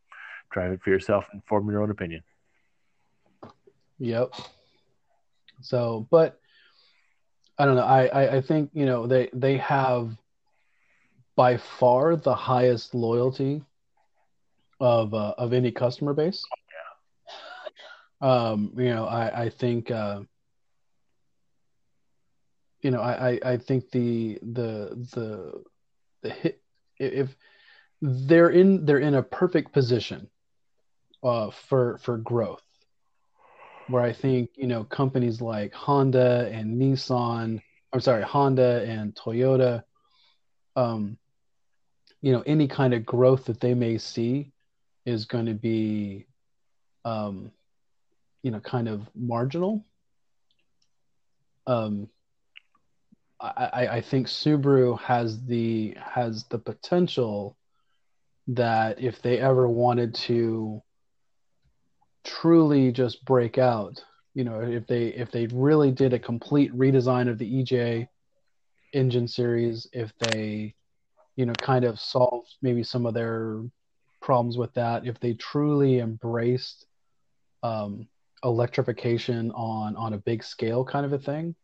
Drive 0.51 0.73
it 0.73 0.81
for 0.81 0.89
yourself 0.89 1.25
and 1.31 1.43
form 1.45 1.69
your 1.69 1.81
own 1.81 1.91
opinion. 1.91 2.21
Yep. 3.99 4.33
So, 5.61 6.07
but 6.09 6.39
I 7.57 7.65
don't 7.65 7.75
know. 7.75 7.85
I, 7.85 8.07
I, 8.07 8.35
I 8.37 8.41
think 8.41 8.71
you 8.73 8.85
know 8.85 9.07
they 9.07 9.29
they 9.33 9.57
have 9.57 10.17
by 11.35 11.57
far 11.57 12.15
the 12.15 12.35
highest 12.35 12.93
loyalty 12.93 13.63
of 14.79 15.13
uh, 15.13 15.35
of 15.37 15.53
any 15.53 15.71
customer 15.71 16.13
base. 16.13 16.43
Um, 18.23 18.71
you 18.77 18.89
know, 18.89 19.05
I 19.05 19.43
I 19.43 19.49
think. 19.49 19.91
Uh, 19.91 20.21
you 22.81 22.91
know, 22.91 22.99
I, 22.99 23.39
I 23.45 23.57
think 23.57 23.91
the 23.91 24.39
the 24.41 25.07
the 25.15 25.63
the 26.21 26.29
hit 26.29 26.61
if 26.99 27.33
they're 28.01 28.49
in 28.49 28.85
they're 28.85 28.97
in 28.97 29.15
a 29.15 29.23
perfect 29.23 29.71
position 29.71 30.29
uh, 31.23 31.49
for 31.49 31.97
for 31.99 32.17
growth. 32.17 32.63
Where 33.87 34.03
I 34.03 34.11
think 34.13 34.51
you 34.55 34.67
know 34.67 34.83
companies 34.83 35.41
like 35.41 35.73
Honda 35.73 36.49
and 36.51 36.81
Nissan, 36.81 37.61
I'm 37.93 38.01
sorry, 38.01 38.23
Honda 38.23 38.83
and 38.85 39.15
Toyota, 39.15 39.83
um, 40.75 41.17
you 42.21 42.31
know, 42.31 42.43
any 42.45 42.67
kind 42.67 42.93
of 42.93 43.05
growth 43.05 43.45
that 43.45 43.59
they 43.59 43.73
may 43.73 43.97
see 43.97 44.51
is 45.05 45.25
going 45.25 45.47
to 45.47 45.53
be, 45.53 46.25
um, 47.03 47.51
you 48.43 48.51
know, 48.51 48.59
kind 48.59 48.87
of 48.87 49.09
marginal. 49.15 49.85
Um, 51.65 52.09
I, 53.39 53.87
I 53.91 54.01
think 54.01 54.27
Subaru 54.27 54.99
has 55.01 55.43
the 55.45 55.97
has 55.99 56.45
the 56.45 56.59
potential 56.59 57.57
that 58.47 59.01
if 59.01 59.21
they 59.21 59.39
ever 59.39 59.67
wanted 59.67 60.13
to 60.15 60.81
truly 62.23 62.91
just 62.91 63.25
break 63.25 63.57
out, 63.57 64.03
you 64.33 64.43
know, 64.43 64.61
if 64.61 64.87
they 64.87 65.07
if 65.07 65.31
they 65.31 65.47
really 65.47 65.91
did 65.91 66.13
a 66.13 66.19
complete 66.19 66.73
redesign 66.73 67.29
of 67.29 67.37
the 67.37 67.63
EJ 67.63 68.07
engine 68.93 69.27
series, 69.27 69.87
if 69.91 70.13
they, 70.19 70.73
you 71.35 71.45
know, 71.45 71.53
kind 71.53 71.83
of 71.83 71.99
solved 71.99 72.55
maybe 72.61 72.83
some 72.83 73.05
of 73.05 73.13
their 73.13 73.61
problems 74.21 74.57
with 74.57 74.73
that, 74.75 75.05
if 75.05 75.19
they 75.19 75.33
truly 75.33 75.99
embraced 75.99 76.85
um, 77.61 78.07
electrification 78.43 79.51
on 79.51 79.95
on 79.95 80.13
a 80.13 80.17
big 80.17 80.43
scale 80.43 80.83
kind 80.83 81.05
of 81.05 81.13
a 81.13 81.19
thing, 81.19 81.55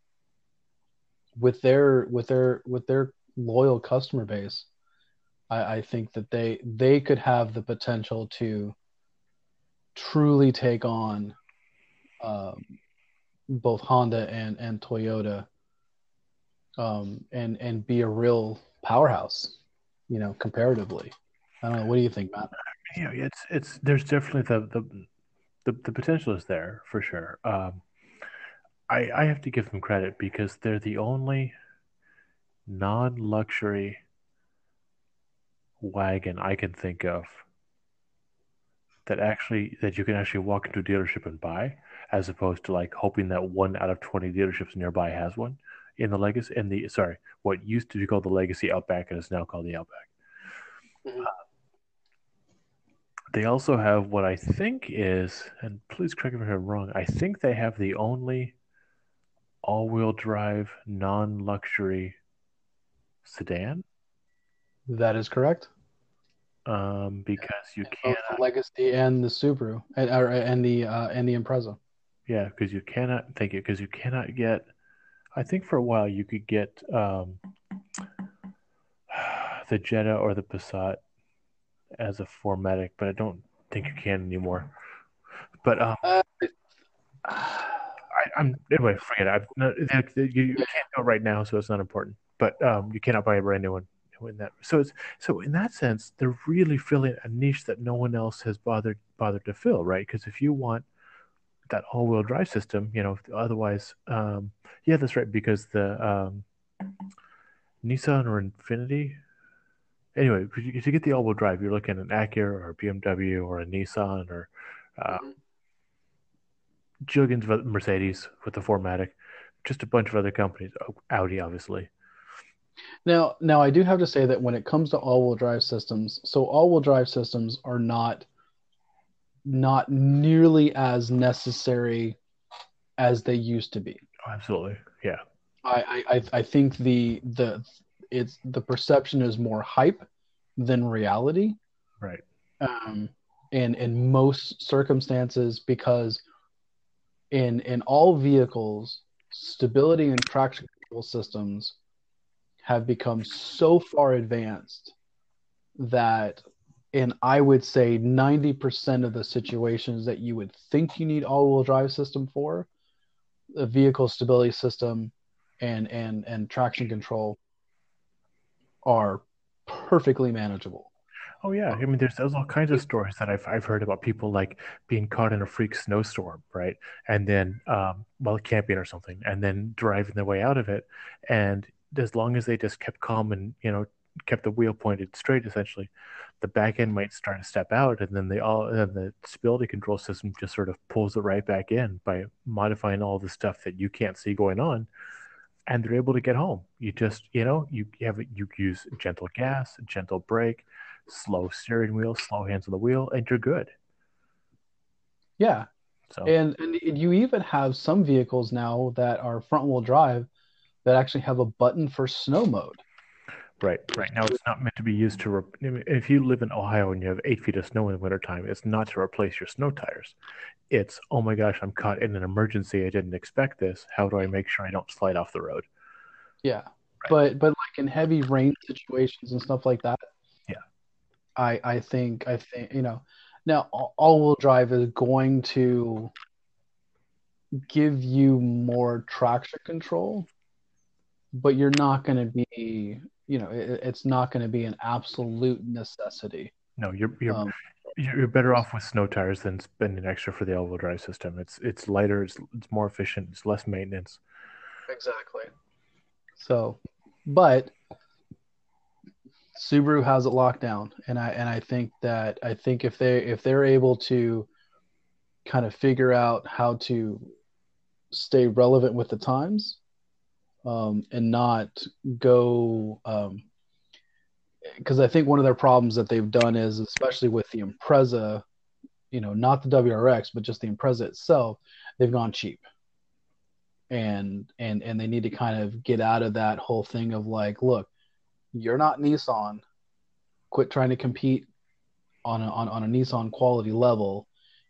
with 1.37 1.61
their 1.61 2.07
with 2.09 2.27
their 2.27 2.61
with 2.65 2.85
their 2.87 3.13
loyal 3.37 3.79
customer 3.79 4.25
base, 4.25 4.65
I, 5.49 5.75
I 5.77 5.81
think 5.81 6.13
that 6.13 6.29
they 6.31 6.59
they 6.63 6.99
could 7.01 7.19
have 7.19 7.53
the 7.53 7.61
potential 7.61 8.27
to 8.39 8.75
truly 9.95 10.51
take 10.51 10.85
on 10.85 11.33
um, 12.23 12.63
both 13.47 13.81
Honda 13.81 14.29
and 14.29 14.57
and 14.59 14.81
Toyota, 14.81 15.47
um, 16.77 17.23
and 17.31 17.57
and 17.61 17.85
be 17.85 18.01
a 18.01 18.07
real 18.07 18.59
powerhouse, 18.83 19.57
you 20.07 20.19
know, 20.19 20.35
comparatively. 20.39 21.11
I 21.63 21.69
don't 21.69 21.77
know. 21.79 21.85
What 21.85 21.95
do 21.95 22.01
you 22.01 22.09
think, 22.09 22.31
Matt? 22.31 22.49
Yeah, 22.97 23.11
it's 23.13 23.45
it's 23.49 23.79
there's 23.83 24.03
definitely 24.03 24.43
the 24.43 24.67
the 24.67 25.05
the, 25.69 25.79
the 25.83 25.91
potential 25.91 26.35
is 26.35 26.45
there 26.45 26.81
for 26.89 27.01
sure. 27.01 27.37
Um, 27.43 27.81
I, 28.89 29.09
I 29.15 29.25
have 29.25 29.41
to 29.41 29.51
give 29.51 29.69
them 29.69 29.81
credit 29.81 30.17
because 30.17 30.57
they're 30.61 30.79
the 30.79 30.97
only 30.97 31.53
non 32.67 33.17
luxury 33.17 33.97
wagon 35.81 36.39
I 36.39 36.55
can 36.55 36.73
think 36.73 37.05
of 37.05 37.25
that 39.05 39.19
actually 39.19 39.77
that 39.81 39.97
you 39.97 40.03
can 40.03 40.15
actually 40.15 40.41
walk 40.41 40.65
into 40.67 40.79
a 40.79 40.83
dealership 40.83 41.25
and 41.25 41.39
buy, 41.39 41.77
as 42.11 42.29
opposed 42.29 42.63
to 42.65 42.73
like 42.73 42.93
hoping 42.93 43.29
that 43.29 43.43
one 43.43 43.75
out 43.77 43.89
of 43.89 43.99
twenty 43.99 44.31
dealerships 44.31 44.75
nearby 44.75 45.09
has 45.09 45.37
one 45.37 45.57
in 45.97 46.09
the 46.09 46.17
legacy 46.17 46.53
in 46.57 46.69
the 46.69 46.87
sorry 46.87 47.17
what 47.43 47.63
used 47.65 47.89
to 47.91 47.97
be 47.97 48.07
called 48.07 48.23
the 48.23 48.29
legacy 48.29 48.71
Outback 48.71 49.11
and 49.11 49.19
is 49.19 49.31
now 49.31 49.45
called 49.45 49.65
the 49.65 49.75
Outback. 49.75 50.09
Mm-hmm. 51.07 51.21
Uh, 51.21 51.25
they 53.33 53.45
also 53.45 53.77
have 53.77 54.07
what 54.07 54.25
I 54.25 54.35
think 54.35 54.85
is, 54.89 55.43
and 55.61 55.79
please 55.89 56.13
correct 56.13 56.35
me 56.35 56.43
if 56.43 56.49
I'm 56.49 56.65
wrong. 56.65 56.91
I 56.95 57.05
think 57.05 57.39
they 57.39 57.53
have 57.53 57.77
the 57.77 57.95
only 57.95 58.55
all-wheel 59.61 60.13
drive 60.13 60.69
non-luxury 60.87 62.15
sedan. 63.23 63.83
That 64.87 65.15
is 65.15 65.29
correct. 65.29 65.67
Um, 66.65 67.23
because 67.25 67.65
you 67.75 67.85
can't 67.85 68.17
the 68.29 68.41
Legacy 68.41 68.91
and 68.91 69.23
the 69.23 69.27
Subaru 69.27 69.81
and, 69.95 70.09
and 70.09 70.65
the 70.65 70.85
uh, 70.85 71.07
and 71.07 71.27
the 71.27 71.35
Impreza. 71.35 71.77
Yeah, 72.27 72.45
because 72.45 72.71
you 72.71 72.81
cannot 72.81 73.25
thank 73.35 73.53
you 73.53 73.61
because 73.61 73.79
you 73.79 73.87
cannot 73.87 74.35
get. 74.35 74.65
I 75.35 75.43
think 75.43 75.65
for 75.65 75.77
a 75.77 75.81
while 75.81 76.07
you 76.07 76.25
could 76.25 76.45
get 76.45 76.81
um, 76.93 77.39
the 79.69 79.79
Jetta 79.79 80.15
or 80.15 80.33
the 80.33 80.43
Passat 80.43 80.97
as 81.97 82.19
a 82.19 82.27
4MATIC, 82.43 82.91
but 82.97 83.07
I 83.07 83.11
don't 83.13 83.41
think 83.71 83.87
you 83.87 83.93
can 84.01 84.25
anymore. 84.25 84.69
But 85.63 85.81
um, 85.81 85.95
uh, 86.03 86.21
I, 87.25 88.29
am 88.37 88.55
anyway. 88.71 88.97
Forget 89.01 89.27
it. 89.27 89.47
Not, 89.57 89.73
you, 90.15 90.23
you 90.33 90.55
can't 90.55 90.67
go 90.95 91.03
right 91.03 91.21
now, 91.21 91.43
so 91.43 91.57
it's 91.57 91.69
not 91.69 91.79
important. 91.79 92.15
but 92.37 92.61
um, 92.63 92.91
you 92.93 92.99
cannot 92.99 93.25
buy 93.25 93.37
a 93.37 93.41
brand 93.41 93.63
new 93.63 93.71
one 93.71 93.85
in 94.27 94.37
that. 94.37 94.51
So 94.61 94.79
it's 94.79 94.91
so 95.19 95.41
in 95.41 95.51
that 95.53 95.73
sense, 95.73 96.11
they're 96.17 96.37
really 96.47 96.77
filling 96.77 97.15
a 97.23 97.29
niche 97.29 97.65
that 97.65 97.79
no 97.79 97.93
one 97.93 98.15
else 98.15 98.41
has 98.41 98.57
bothered 98.57 98.97
bothered 99.17 99.45
to 99.45 99.53
fill, 99.53 99.83
right? 99.83 100.05
Because 100.05 100.27
if 100.27 100.41
you 100.41 100.51
want 100.53 100.83
that 101.69 101.83
all-wheel 101.93 102.23
drive 102.23 102.49
system, 102.49 102.91
you 102.93 103.03
know, 103.03 103.17
otherwise, 103.33 103.93
um, 104.07 104.51
yeah, 104.85 104.97
that's 104.97 105.15
right. 105.15 105.31
Because 105.31 105.67
the 105.67 106.05
um, 106.05 106.43
Nissan 107.85 108.25
or 108.25 108.41
Infiniti, 108.41 109.15
anyway, 110.19 110.45
if 110.57 110.85
you 110.85 110.91
get 110.91 111.03
the 111.03 111.13
all-wheel 111.13 111.33
drive, 111.33 111.61
you're 111.61 111.71
looking 111.71 111.97
at 111.97 112.01
an 112.01 112.09
Acura 112.09 112.61
or 112.61 112.69
a 112.69 112.75
BMW 112.75 113.43
or 113.43 113.61
a 113.61 113.65
Nissan 113.65 114.29
or 114.29 114.49
uh, 115.01 115.17
mm-hmm. 115.17 115.29
Juggins 117.05 117.47
Mercedes 117.47 118.27
with 118.43 118.53
the 118.53 118.61
4MATIC, 118.61 119.09
just 119.63 119.83
a 119.83 119.87
bunch 119.87 120.09
of 120.09 120.15
other 120.15 120.31
companies, 120.31 120.73
Audi, 121.09 121.39
obviously. 121.39 121.89
Now, 123.05 123.37
now 123.39 123.61
I 123.61 123.69
do 123.69 123.83
have 123.83 123.99
to 123.99 124.07
say 124.07 124.25
that 124.25 124.41
when 124.41 124.55
it 124.55 124.65
comes 124.65 124.89
to 124.91 124.97
all-wheel 124.97 125.35
drive 125.35 125.63
systems, 125.63 126.19
so 126.25 126.45
all-wheel 126.45 126.81
drive 126.81 127.09
systems 127.09 127.59
are 127.63 127.79
not 127.79 128.25
not 129.45 129.89
nearly 129.89 130.75
as 130.75 131.09
necessary 131.09 132.17
as 132.97 133.23
they 133.23 133.33
used 133.33 133.71
to 133.73 133.79
be. 133.79 133.97
Absolutely, 134.27 134.77
yeah. 135.03 135.19
I 135.63 136.03
I 136.09 136.21
I 136.33 136.43
think 136.43 136.77
the 136.77 137.21
the 137.23 137.63
it's 138.11 138.39
the 138.43 138.61
perception 138.61 139.21
is 139.21 139.37
more 139.37 139.61
hype 139.61 140.03
than 140.57 140.83
reality. 140.83 141.53
Right. 142.01 142.21
Um, 142.61 143.09
in 143.51 143.75
in 143.75 144.11
most 144.11 144.61
circumstances, 144.61 145.59
because 145.59 146.21
in 147.31 147.61
in 147.61 147.81
all 147.83 148.17
vehicles, 148.17 149.01
stability 149.31 150.09
and 150.09 150.23
traction 150.25 150.67
control 150.79 151.01
systems 151.01 151.75
have 152.61 152.85
become 152.85 153.23
so 153.23 153.79
far 153.79 154.13
advanced 154.13 154.93
that 155.77 156.43
in 156.93 157.13
I 157.21 157.39
would 157.41 157.63
say 157.63 157.97
90% 157.97 159.05
of 159.05 159.13
the 159.13 159.23
situations 159.23 160.05
that 160.05 160.19
you 160.19 160.35
would 160.35 160.51
think 160.71 160.99
you 160.99 161.05
need 161.05 161.23
all-wheel 161.23 161.63
drive 161.63 161.91
system 161.91 162.27
for, 162.33 162.67
the 163.53 163.65
vehicle 163.65 164.07
stability 164.07 164.51
system 164.51 165.11
and 165.61 165.91
and 165.91 166.25
and 166.27 166.49
traction 166.49 166.87
control 166.87 167.37
are 168.83 169.21
perfectly 169.65 170.31
manageable. 170.31 170.91
Oh 171.41 171.51
yeah, 171.53 171.71
I 171.71 171.85
mean, 171.85 171.97
there's, 171.97 172.15
there's 172.15 172.33
all 172.33 172.45
kinds 172.45 172.71
of 172.71 172.81
stories 172.81 173.15
that 173.19 173.29
I've 173.29 173.47
I've 173.47 173.63
heard 173.63 173.81
about 173.81 174.01
people 174.01 174.29
like 174.31 174.57
being 174.87 175.07
caught 175.07 175.31
in 175.31 175.41
a 175.41 175.45
freak 175.45 175.73
snowstorm, 175.73 176.43
right? 176.53 176.75
And 177.07 177.25
then 177.25 177.61
um, 177.65 178.05
while 178.17 178.37
camping 178.39 178.77
or 178.77 178.83
something, 178.83 179.21
and 179.25 179.41
then 179.41 179.73
driving 179.77 180.15
their 180.15 180.25
way 180.25 180.41
out 180.41 180.57
of 180.57 180.67
it, 180.67 180.85
and 181.29 181.65
as 181.97 182.13
long 182.13 182.35
as 182.35 182.45
they 182.45 182.57
just 182.57 182.79
kept 182.79 182.99
calm 182.99 183.31
and 183.31 183.53
you 183.61 183.71
know 183.71 183.85
kept 184.25 184.43
the 184.43 184.51
wheel 184.51 184.73
pointed 184.73 185.15
straight, 185.15 185.45
essentially, 185.45 185.89
the 186.41 186.47
back 186.49 186.79
end 186.79 186.93
might 186.93 187.13
start 187.13 187.37
to 187.37 187.43
step 187.43 187.71
out, 187.71 188.01
and 188.01 188.15
then 188.15 188.27
they 188.27 188.39
all 188.39 188.67
and 188.67 188.93
the 188.93 189.13
stability 189.25 189.67
control 189.67 189.97
system 189.97 190.33
just 190.41 190.53
sort 190.53 190.67
of 190.67 190.75
pulls 190.89 191.15
it 191.15 191.21
right 191.21 191.45
back 191.45 191.71
in 191.71 192.01
by 192.03 192.25
modifying 192.45 193.01
all 193.01 193.17
the 193.17 193.29
stuff 193.29 193.63
that 193.63 193.79
you 193.79 193.89
can't 193.89 194.17
see 194.17 194.33
going 194.33 194.59
on, 194.59 194.87
and 195.69 195.83
they're 195.83 195.95
able 195.95 196.13
to 196.13 196.19
get 196.19 196.35
home. 196.35 196.61
You 196.79 196.91
just 196.91 197.23
you 197.31 197.45
know 197.45 197.67
you 197.71 197.85
have 198.01 198.19
you 198.33 198.49
use 198.57 198.85
gentle 198.97 199.29
gas, 199.35 199.77
gentle 199.85 200.19
brake, 200.19 200.65
slow 201.07 201.49
steering 201.49 201.95
wheel, 201.95 202.15
slow 202.15 202.43
hands 202.43 202.67
on 202.67 202.71
the 202.71 202.77
wheel, 202.77 203.09
and 203.11 203.25
you're 203.29 203.39
good. 203.39 203.69
Yeah. 205.37 205.65
So. 206.11 206.25
And, 206.25 206.55
and 206.59 206.97
you 206.97 207.13
even 207.13 207.41
have 207.41 207.75
some 207.75 208.03
vehicles 208.03 208.51
now 208.51 208.93
that 208.97 209.19
are 209.19 209.41
front 209.41 209.65
wheel 209.65 209.79
drive 209.79 210.25
that 210.83 210.95
actually 210.95 211.21
have 211.21 211.37
a 211.37 211.45
button 211.45 211.87
for 211.87 212.07
snow 212.07 212.47
mode. 212.47 212.81
Right, 213.61 213.79
right. 213.97 214.09
Now 214.15 214.25
it's 214.27 214.41
not 214.47 214.61
meant 214.61 214.75
to 214.77 214.83
be 214.83 214.93
used 214.93 215.19
to. 215.21 215.29
Re- 215.29 215.83
if 215.85 216.09
you 216.09 216.25
live 216.25 216.41
in 216.41 216.51
Ohio 216.51 216.91
and 216.91 217.01
you 217.01 217.09
have 217.09 217.19
eight 217.25 217.43
feet 217.43 217.57
of 217.57 217.65
snow 217.65 217.89
in 217.89 217.93
the 217.93 217.99
wintertime, 217.99 218.45
it's 218.47 218.65
not 218.65 218.87
to 218.89 218.99
replace 218.99 219.39
your 219.39 219.47
snow 219.47 219.69
tires. 219.69 220.15
It's 220.69 220.99
oh 221.11 221.21
my 221.21 221.35
gosh, 221.35 221.59
I'm 221.61 221.71
caught 221.71 222.01
in 222.01 222.15
an 222.15 222.23
emergency. 222.23 222.85
I 222.85 222.89
didn't 222.89 223.13
expect 223.13 223.59
this. 223.59 223.85
How 223.95 224.07
do 224.07 224.19
I 224.19 224.27
make 224.27 224.47
sure 224.47 224.65
I 224.65 224.71
don't 224.71 224.89
slide 224.89 225.17
off 225.17 225.33
the 225.33 225.41
road? 225.41 225.65
Yeah, 226.41 226.61
right. 226.61 227.09
but 227.09 227.39
but 227.39 227.49
like 227.49 227.77
in 227.77 227.87
heavy 227.87 228.21
rain 228.21 228.53
situations 228.65 229.33
and 229.33 229.41
stuff 229.41 229.65
like 229.65 229.81
that. 229.81 229.99
Yeah, 230.47 230.55
I 231.35 231.59
I 231.63 231.79
think 231.81 232.27
I 232.27 232.37
think 232.37 232.73
you 232.73 232.81
know 232.81 233.01
now 233.45 233.67
all 233.71 234.21
wheel 234.21 234.37
drive 234.39 234.71
is 234.71 234.89
going 234.91 235.41
to 235.41 236.11
give 237.67 238.03
you 238.03 238.39
more 238.39 239.03
traction 239.07 239.59
control 239.65 240.27
but 241.33 241.55
you're 241.55 241.71
not 241.77 242.03
going 242.03 242.17
to 242.17 242.43
be 242.55 242.99
you 243.29 243.37
know 243.37 243.49
it, 243.49 243.79
it's 243.83 244.05
not 244.05 244.31
going 244.31 244.41
to 244.41 244.49
be 244.49 244.65
an 244.65 244.75
absolute 244.81 245.63
necessity. 245.63 246.51
No 246.77 246.91
you're 246.91 247.15
you're, 247.21 247.35
um, 247.35 247.53
you're 247.95 248.27
better 248.27 248.55
off 248.55 248.73
with 248.73 248.83
snow 248.83 249.05
tires 249.07 249.41
than 249.41 249.59
spending 249.59 250.05
extra 250.05 250.33
for 250.33 250.45
the 250.45 250.57
all-wheel 250.57 250.77
drive 250.77 250.99
system. 250.99 251.37
It's 251.39 251.59
it's 251.59 251.87
lighter 251.87 252.23
it's, 252.23 252.37
it's 252.57 252.71
more 252.71 252.87
efficient 252.87 253.29
it's 253.31 253.45
less 253.45 253.67
maintenance. 253.67 254.17
Exactly. 254.89 255.43
So 256.35 256.79
but 257.25 257.69
Subaru 259.61 260.03
has 260.03 260.25
it 260.25 260.29
locked 260.29 260.61
down 260.61 260.91
and 261.07 261.19
I 261.19 261.29
and 261.29 261.47
I 261.47 261.59
think 261.59 261.91
that 262.01 262.39
I 262.41 262.55
think 262.55 262.83
if 262.83 262.97
they 262.97 263.19
if 263.19 263.43
they're 263.43 263.65
able 263.65 263.95
to 263.97 264.47
kind 265.45 265.65
of 265.65 265.75
figure 265.75 266.11
out 266.11 266.47
how 266.47 266.75
to 266.75 267.19
stay 268.11 268.47
relevant 268.47 268.95
with 268.95 269.09
the 269.09 269.17
times 269.17 269.78
um, 270.65 271.03
and 271.11 271.31
not 271.31 271.69
go 272.17 273.01
because 274.77 274.99
um, 274.99 275.05
I 275.05 275.07
think 275.07 275.27
one 275.27 275.39
of 275.39 275.45
their 275.45 275.55
problems 275.55 275.95
that 275.95 276.09
they've 276.09 276.29
done 276.29 276.55
is 276.55 276.79
especially 276.79 277.29
with 277.29 277.49
the 277.51 277.61
Impreza, 277.61 278.43
you 279.11 279.21
know, 279.21 279.33
not 279.33 279.63
the 279.63 279.69
WRX 279.69 280.29
but 280.33 280.43
just 280.43 280.61
the 280.61 280.67
Impreza 280.67 281.01
itself, 281.01 281.57
they've 281.97 282.11
gone 282.11 282.31
cheap. 282.31 282.59
And 283.89 284.51
and 284.59 284.83
and 284.83 284.99
they 284.99 285.07
need 285.07 285.23
to 285.23 285.31
kind 285.31 285.63
of 285.63 285.83
get 285.83 285.99
out 285.99 286.21
of 286.21 286.33
that 286.33 286.59
whole 286.59 286.83
thing 286.83 287.13
of 287.13 287.25
like, 287.25 287.63
look, 287.63 287.87
you're 288.53 288.77
not 288.77 288.99
Nissan. 288.99 289.61
Quit 290.51 290.69
trying 290.69 290.89
to 290.89 290.95
compete 290.95 291.47
on 292.23 292.41
a, 292.41 292.49
on, 292.49 292.69
on 292.69 292.83
a 292.83 292.87
Nissan 292.87 293.31
quality 293.31 293.71
level. 293.71 294.27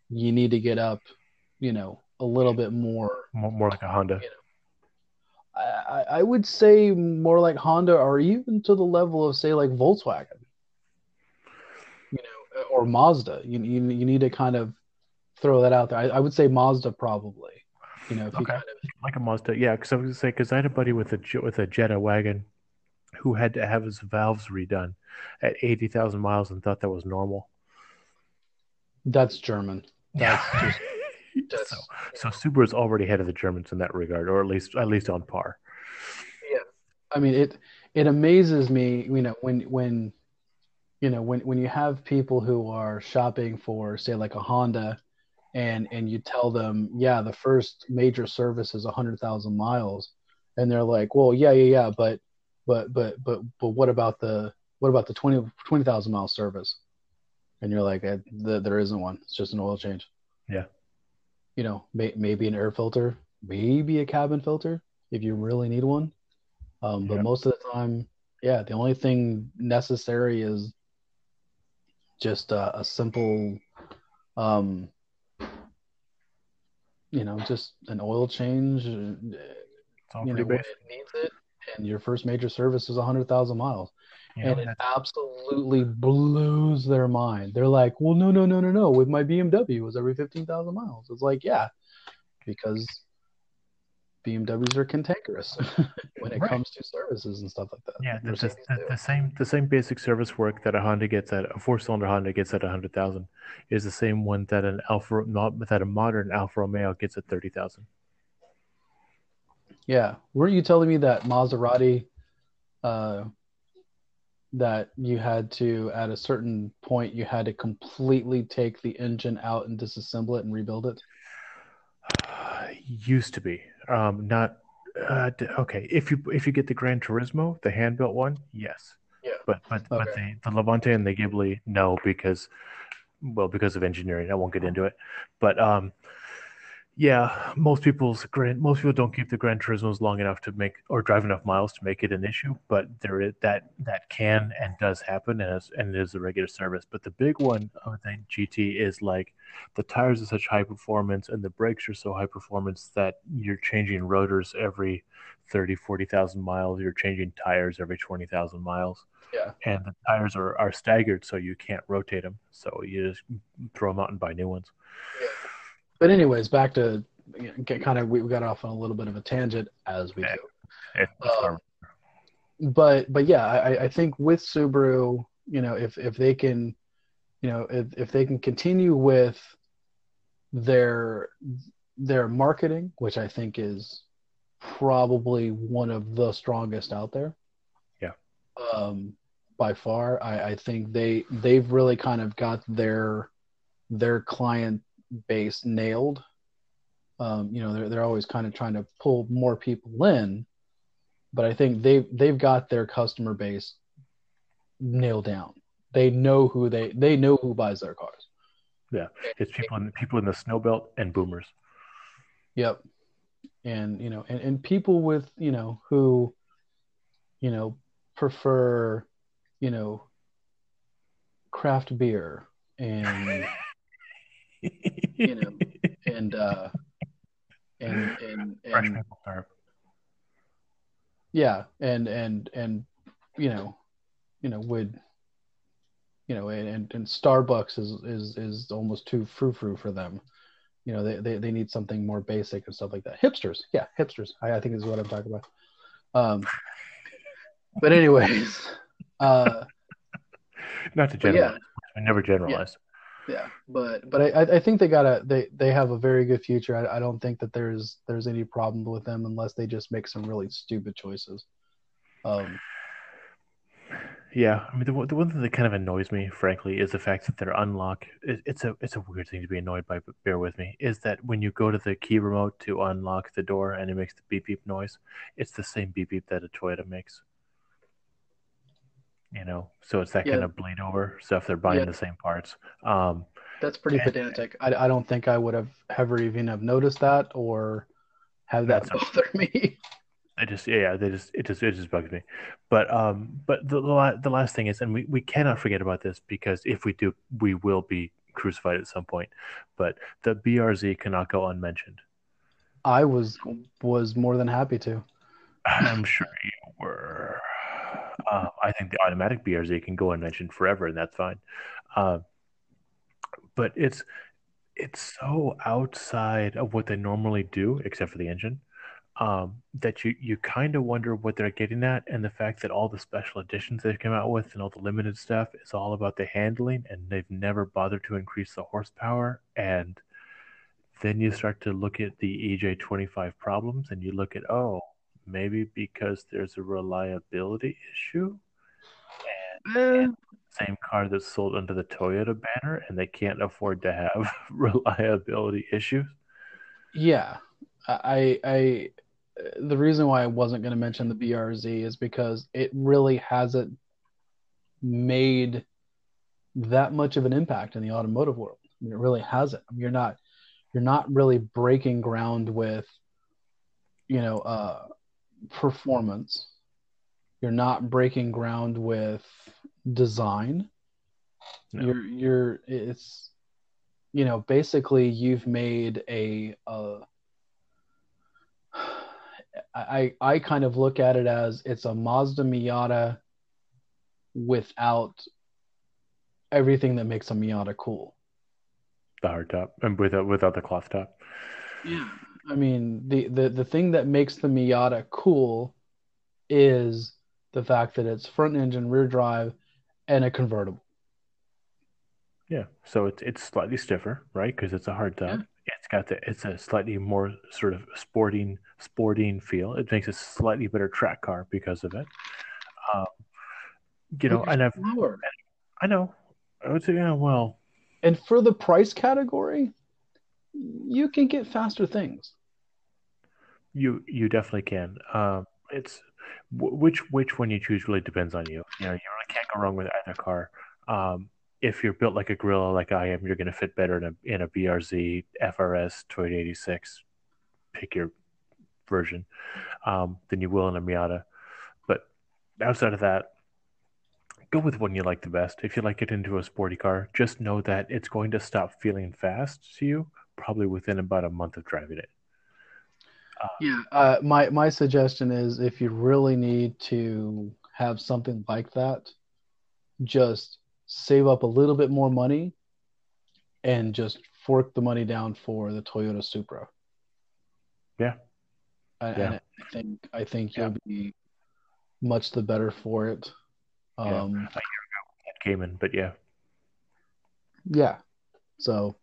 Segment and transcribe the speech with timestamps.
[0.08, 1.00] You need to get up,
[1.58, 4.20] you know, a little bit more more, more like a Honda.
[4.22, 4.39] You know,
[5.70, 9.70] I, I would say more like Honda or even to the level of say like
[9.70, 10.38] Volkswagen,
[12.10, 13.42] you know, uh, or Mazda.
[13.44, 14.72] You you, you need to kind of
[15.40, 15.98] throw that out there.
[15.98, 17.52] I, I would say Mazda probably.
[18.08, 18.40] You know, if okay.
[18.40, 19.76] you kind of like a Mazda, yeah.
[19.76, 21.98] Because I was gonna say because I had a buddy with a with a Jetta
[21.98, 22.44] wagon
[23.18, 24.94] who had to have his valves redone
[25.42, 27.48] at eighty thousand miles and thought that was normal.
[29.04, 29.84] That's German.
[30.14, 30.60] That's yeah.
[30.66, 30.80] just
[31.50, 31.76] so,
[32.14, 34.88] so Subaru is already ahead of the Germans in that regard, or at least at
[34.88, 35.58] least on par.
[36.50, 36.58] Yeah,
[37.14, 37.58] I mean it.
[37.94, 40.12] It amazes me, you know, when when
[41.00, 45.00] you know when when you have people who are shopping for, say, like a Honda,
[45.54, 50.12] and and you tell them, yeah, the first major service is a hundred thousand miles,
[50.56, 52.20] and they're like, well, yeah, yeah, yeah, but
[52.66, 56.76] but but but but what about the what about the 20 20,000 mile service?
[57.60, 59.18] And you're like, eh, there isn't one.
[59.20, 60.08] It's just an oil change.
[60.48, 60.64] Yeah
[61.56, 65.84] you know, may, maybe an air filter, maybe a cabin filter if you really need
[65.84, 66.12] one.
[66.82, 68.06] Um, but most of the time,
[68.42, 70.72] yeah, the only thing necessary is
[72.20, 73.58] just a, a simple,
[74.36, 74.88] um,
[77.10, 78.86] you know, just an oil change.
[78.86, 79.16] Uh,
[80.24, 81.32] you know, it needs it,
[81.76, 83.90] and your first major service is hundred thousand miles.
[84.36, 87.52] Yeah, and it absolutely blows their mind.
[87.52, 88.90] They're like, "Well, no, no, no, no, no.
[88.90, 91.68] With my BMW, it was every fifteen thousand miles." It's like, yeah,
[92.46, 92.86] because
[94.26, 95.56] BMWs are cantankerous
[96.20, 96.48] when it right.
[96.48, 97.94] comes to services and stuff like that.
[98.02, 101.44] Yeah, the, the, the, same the same basic service work that a Honda gets at
[101.54, 103.26] a four cylinder Honda gets at a hundred thousand
[103.70, 107.26] is the same one that an Alfa not that a modern Alfa Romeo gets at
[107.26, 107.86] thirty thousand.
[109.86, 112.06] Yeah, weren't you telling me that Maserati,
[112.84, 113.24] uh,
[114.52, 119.38] that you had to at a certain point you had to completely take the engine
[119.42, 121.00] out and disassemble it and rebuild it?
[122.86, 124.58] Used to be, um, not
[125.08, 125.86] uh, okay.
[125.90, 128.94] If you if you get the Gran Turismo, the hand built one, yes.
[129.22, 129.32] Yeah.
[129.46, 129.86] But but okay.
[129.90, 132.48] but the the Levante and the Ghibli, no, because
[133.22, 134.30] well because of engineering.
[134.30, 134.94] I won't get into it,
[135.40, 135.92] but um,
[137.00, 140.74] yeah, most people's grand most people don't keep the Gran Turismos long enough to make
[140.90, 142.54] or drive enough miles to make it an issue.
[142.68, 146.20] But there is that that can and does happen, and is, and it is a
[146.20, 146.84] regular service.
[146.90, 149.32] But the big one of the GT is like
[149.76, 153.56] the tires are such high performance and the brakes are so high performance that you're
[153.56, 155.02] changing rotors every
[155.50, 156.80] 30, 40,000 miles.
[156.80, 159.06] You're changing tires every 20,000 miles.
[159.32, 159.52] Yeah.
[159.64, 162.36] And the tires are, are staggered, so you can't rotate them.
[162.50, 163.22] So you just
[163.74, 164.70] throw them out and buy new ones.
[165.18, 165.28] Yeah
[166.00, 167.04] but anyways, back to
[167.38, 170.16] you know, kind of we got off on a little bit of a tangent as
[170.16, 171.06] we do.
[171.44, 171.58] Um,
[172.60, 176.74] but but yeah, I, I think with Subaru, you know, if if they can,
[177.42, 179.38] you know, if if they can continue with
[180.52, 181.28] their
[181.96, 184.02] their marketing, which I think is
[184.60, 187.34] probably one of the strongest out there.
[188.00, 188.12] Yeah.
[188.74, 189.14] Um,
[189.58, 193.30] by far, I, I think they they've really kind of got their
[193.90, 194.82] their client
[195.28, 196.22] base nailed.
[197.18, 200.46] Um, you know, they're they're always kind of trying to pull more people in,
[201.32, 203.74] but I think they've they've got their customer base
[204.78, 205.52] nailed down.
[205.92, 208.26] They know who they they know who buys their cars.
[208.92, 209.08] Yeah,
[209.38, 211.46] it's people in people in the snow belt and boomers.
[212.54, 212.82] Yep,
[213.64, 216.34] and you know, and, and people with you know who,
[217.40, 217.76] you know,
[218.16, 219.04] prefer,
[219.60, 220.04] you know,
[221.50, 222.46] craft beer
[222.78, 223.46] and
[224.62, 225.52] you know,
[226.06, 226.68] and uh,
[227.80, 229.04] and and and
[231.32, 232.84] yeah, and and and
[233.36, 233.76] you know,
[234.42, 234.98] you know, would
[236.30, 240.20] you know, and and Starbucks is is is almost too frou frou for them.
[240.84, 243.20] You know, they, they they need something more basic and stuff like that.
[243.20, 244.30] Hipsters, yeah, hipsters.
[244.42, 245.46] I, I think is what I'm talking about.
[246.14, 246.42] Um,
[247.80, 248.68] but anyways,
[249.18, 249.64] uh,
[250.94, 251.58] not to generalize.
[251.96, 252.00] Yeah.
[252.00, 252.76] I never generalize.
[253.30, 256.42] Yeah but but i i think they got a they they have a very good
[256.42, 256.76] future.
[256.76, 260.08] I, I don't think that there's there's any problem with them unless they just make
[260.08, 261.44] some really stupid choices.
[262.24, 262.58] Um
[264.32, 266.98] yeah i mean the, the one thing that kind of annoys me frankly is the
[267.00, 269.98] fact that their unlock it, it's a it's a weird thing to be annoyed by
[269.98, 273.32] but bear with me is that when you go to the key remote to unlock
[273.34, 274.98] the door and it makes the beep beep noise
[275.36, 277.22] it's the same beep beep that a toyota makes
[279.32, 280.32] you know so it's that yeah.
[280.32, 281.84] kind of bleed over so if they're buying yeah.
[281.84, 283.24] the same parts um
[283.60, 287.00] that's pretty and, pedantic I, I don't think i would have ever even have noticed
[287.00, 287.86] that or
[288.46, 289.78] have that bother me
[290.40, 292.22] I just yeah, they just it just it just bugs me,
[292.70, 296.00] but um, but the the, the last thing is, and we, we cannot forget about
[296.00, 299.28] this because if we do, we will be crucified at some point.
[299.76, 302.00] But the BRZ cannot go unmentioned.
[302.86, 303.38] I was
[303.82, 305.04] was more than happy to.
[305.66, 307.40] I'm sure you were.
[308.30, 311.38] Uh, I think the automatic BRZ can go unmentioned forever, and that's fine.
[311.94, 312.18] Uh,
[313.54, 314.02] but it's
[314.76, 318.60] it's so outside of what they normally do, except for the engine,
[319.18, 322.70] um, that you you kind of wonder what they're getting at, and the fact that
[322.70, 325.92] all the special editions they've come out with and all the limited stuff is all
[325.92, 329.42] about the handling, and they've never bothered to increase the horsepower.
[329.56, 330.00] And
[331.02, 334.80] then you start to look at the EJ25 problems, and you look at oh,
[335.30, 338.36] maybe because there's a reliability issue.
[339.66, 340.16] And, uh, and
[340.50, 345.66] same car that's sold under the Toyota banner, and they can't afford to have reliability
[345.72, 346.06] issues.
[346.94, 347.36] Yeah,
[347.86, 348.90] I, I,
[349.60, 353.76] the reason why I wasn't going to mention the BRZ is because it really hasn't
[354.82, 355.64] made
[356.56, 358.58] that much of an impact in the automotive world.
[358.64, 359.62] I mean, it really hasn't.
[359.68, 360.16] I mean, you're not,
[360.74, 362.86] you're not really breaking ground with,
[364.08, 364.86] you know, uh,
[365.48, 366.48] performance.
[367.40, 369.24] You're not breaking ground with
[369.90, 370.68] design.
[371.72, 371.84] No.
[371.86, 373.30] You're you're it's
[374.12, 376.98] you know basically you've made a, a
[379.74, 383.18] I I kind of look at it as it's a Mazda Miata
[384.34, 385.14] without
[386.52, 388.14] everything that makes a Miata cool.
[389.22, 391.16] The hard top and without without the cloth top.
[391.84, 392.08] Yeah,
[392.50, 395.74] I mean, the, the the thing that makes the Miata cool
[396.48, 397.12] is
[397.52, 399.54] the fact that it's front engine, rear drive,
[400.08, 400.82] and a convertible.
[402.48, 404.54] Yeah, so it's it's slightly stiffer, right?
[404.54, 405.38] Because it's a hard top.
[405.38, 405.44] Yeah.
[405.78, 409.74] It's got the it's a slightly more sort of sporting sporting feel.
[409.74, 412.06] It makes a slightly better track car because of it.
[412.92, 413.06] Um,
[414.20, 415.20] you know, and I've lower.
[415.80, 416.12] I know.
[416.66, 417.60] I would say, yeah, well.
[418.02, 419.72] And for the price category,
[420.52, 422.32] you can get faster things.
[423.74, 424.96] You you definitely can.
[425.12, 426.02] Um, it's
[426.52, 428.64] which which one you choose really depends on you.
[428.80, 430.50] You know, you really can't go wrong with either car.
[430.88, 431.28] Um,
[431.62, 434.04] if you're built like a gorilla like I am, you're going to fit better in
[434.04, 437.02] a in a BRZ, FRS, Toyota 86.
[437.72, 438.10] Pick your
[438.88, 439.24] version
[439.86, 441.24] um, than you will in a Miata.
[441.86, 442.08] But
[442.60, 443.32] outside of that,
[444.50, 445.60] go with one you like the best.
[445.62, 448.72] If you like it into a sporty car, just know that it's going to stop
[448.80, 450.06] feeling fast to you
[450.36, 452.08] probably within about a month of driving it.
[453.42, 458.70] Uh, yeah, uh, my my suggestion is if you really need to have something like
[458.72, 459.10] that,
[460.04, 462.52] just save up a little bit more money
[463.64, 466.68] and just fork the money down for the Toyota Supra.
[467.98, 468.14] Yeah.
[469.00, 469.38] I, yeah.
[469.58, 471.14] I think I think you'll be
[472.02, 473.30] much the better for it.
[473.98, 474.48] Um,
[475.46, 475.52] yeah.
[475.52, 476.12] in, but yeah.
[477.70, 477.96] Yeah.
[478.58, 478.96] So,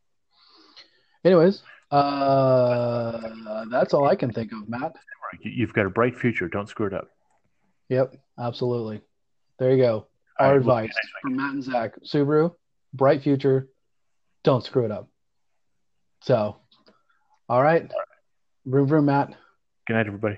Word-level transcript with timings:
anyways, 1.23 1.61
uh, 1.91 3.65
that's 3.69 3.93
all 3.93 4.07
I 4.07 4.15
can 4.15 4.31
think 4.31 4.51
of, 4.51 4.67
Matt. 4.67 4.95
You've 5.41 5.73
got 5.73 5.85
a 5.85 5.89
bright 5.89 6.17
future. 6.17 6.47
Don't 6.47 6.67
screw 6.67 6.87
it 6.87 6.93
up. 6.93 7.09
Yep, 7.89 8.15
absolutely. 8.39 9.01
There 9.59 9.71
you 9.71 9.77
go. 9.77 10.07
Our 10.39 10.51
right, 10.51 10.57
advice 10.57 10.91
from 11.21 11.37
Matt 11.37 11.53
and 11.53 11.63
Zach 11.63 11.93
Subaru, 12.03 12.53
bright 12.93 13.23
future. 13.23 13.69
Don't 14.43 14.63
screw 14.63 14.85
it 14.85 14.91
up. 14.91 15.09
So, 16.21 16.57
all 17.49 17.63
right. 17.63 17.81
All 17.81 17.87
right. 17.87 18.07
Room, 18.65 18.87
vroom, 18.87 19.05
Matt. 19.05 19.33
Good 19.87 19.93
night, 19.93 20.07
everybody. 20.07 20.37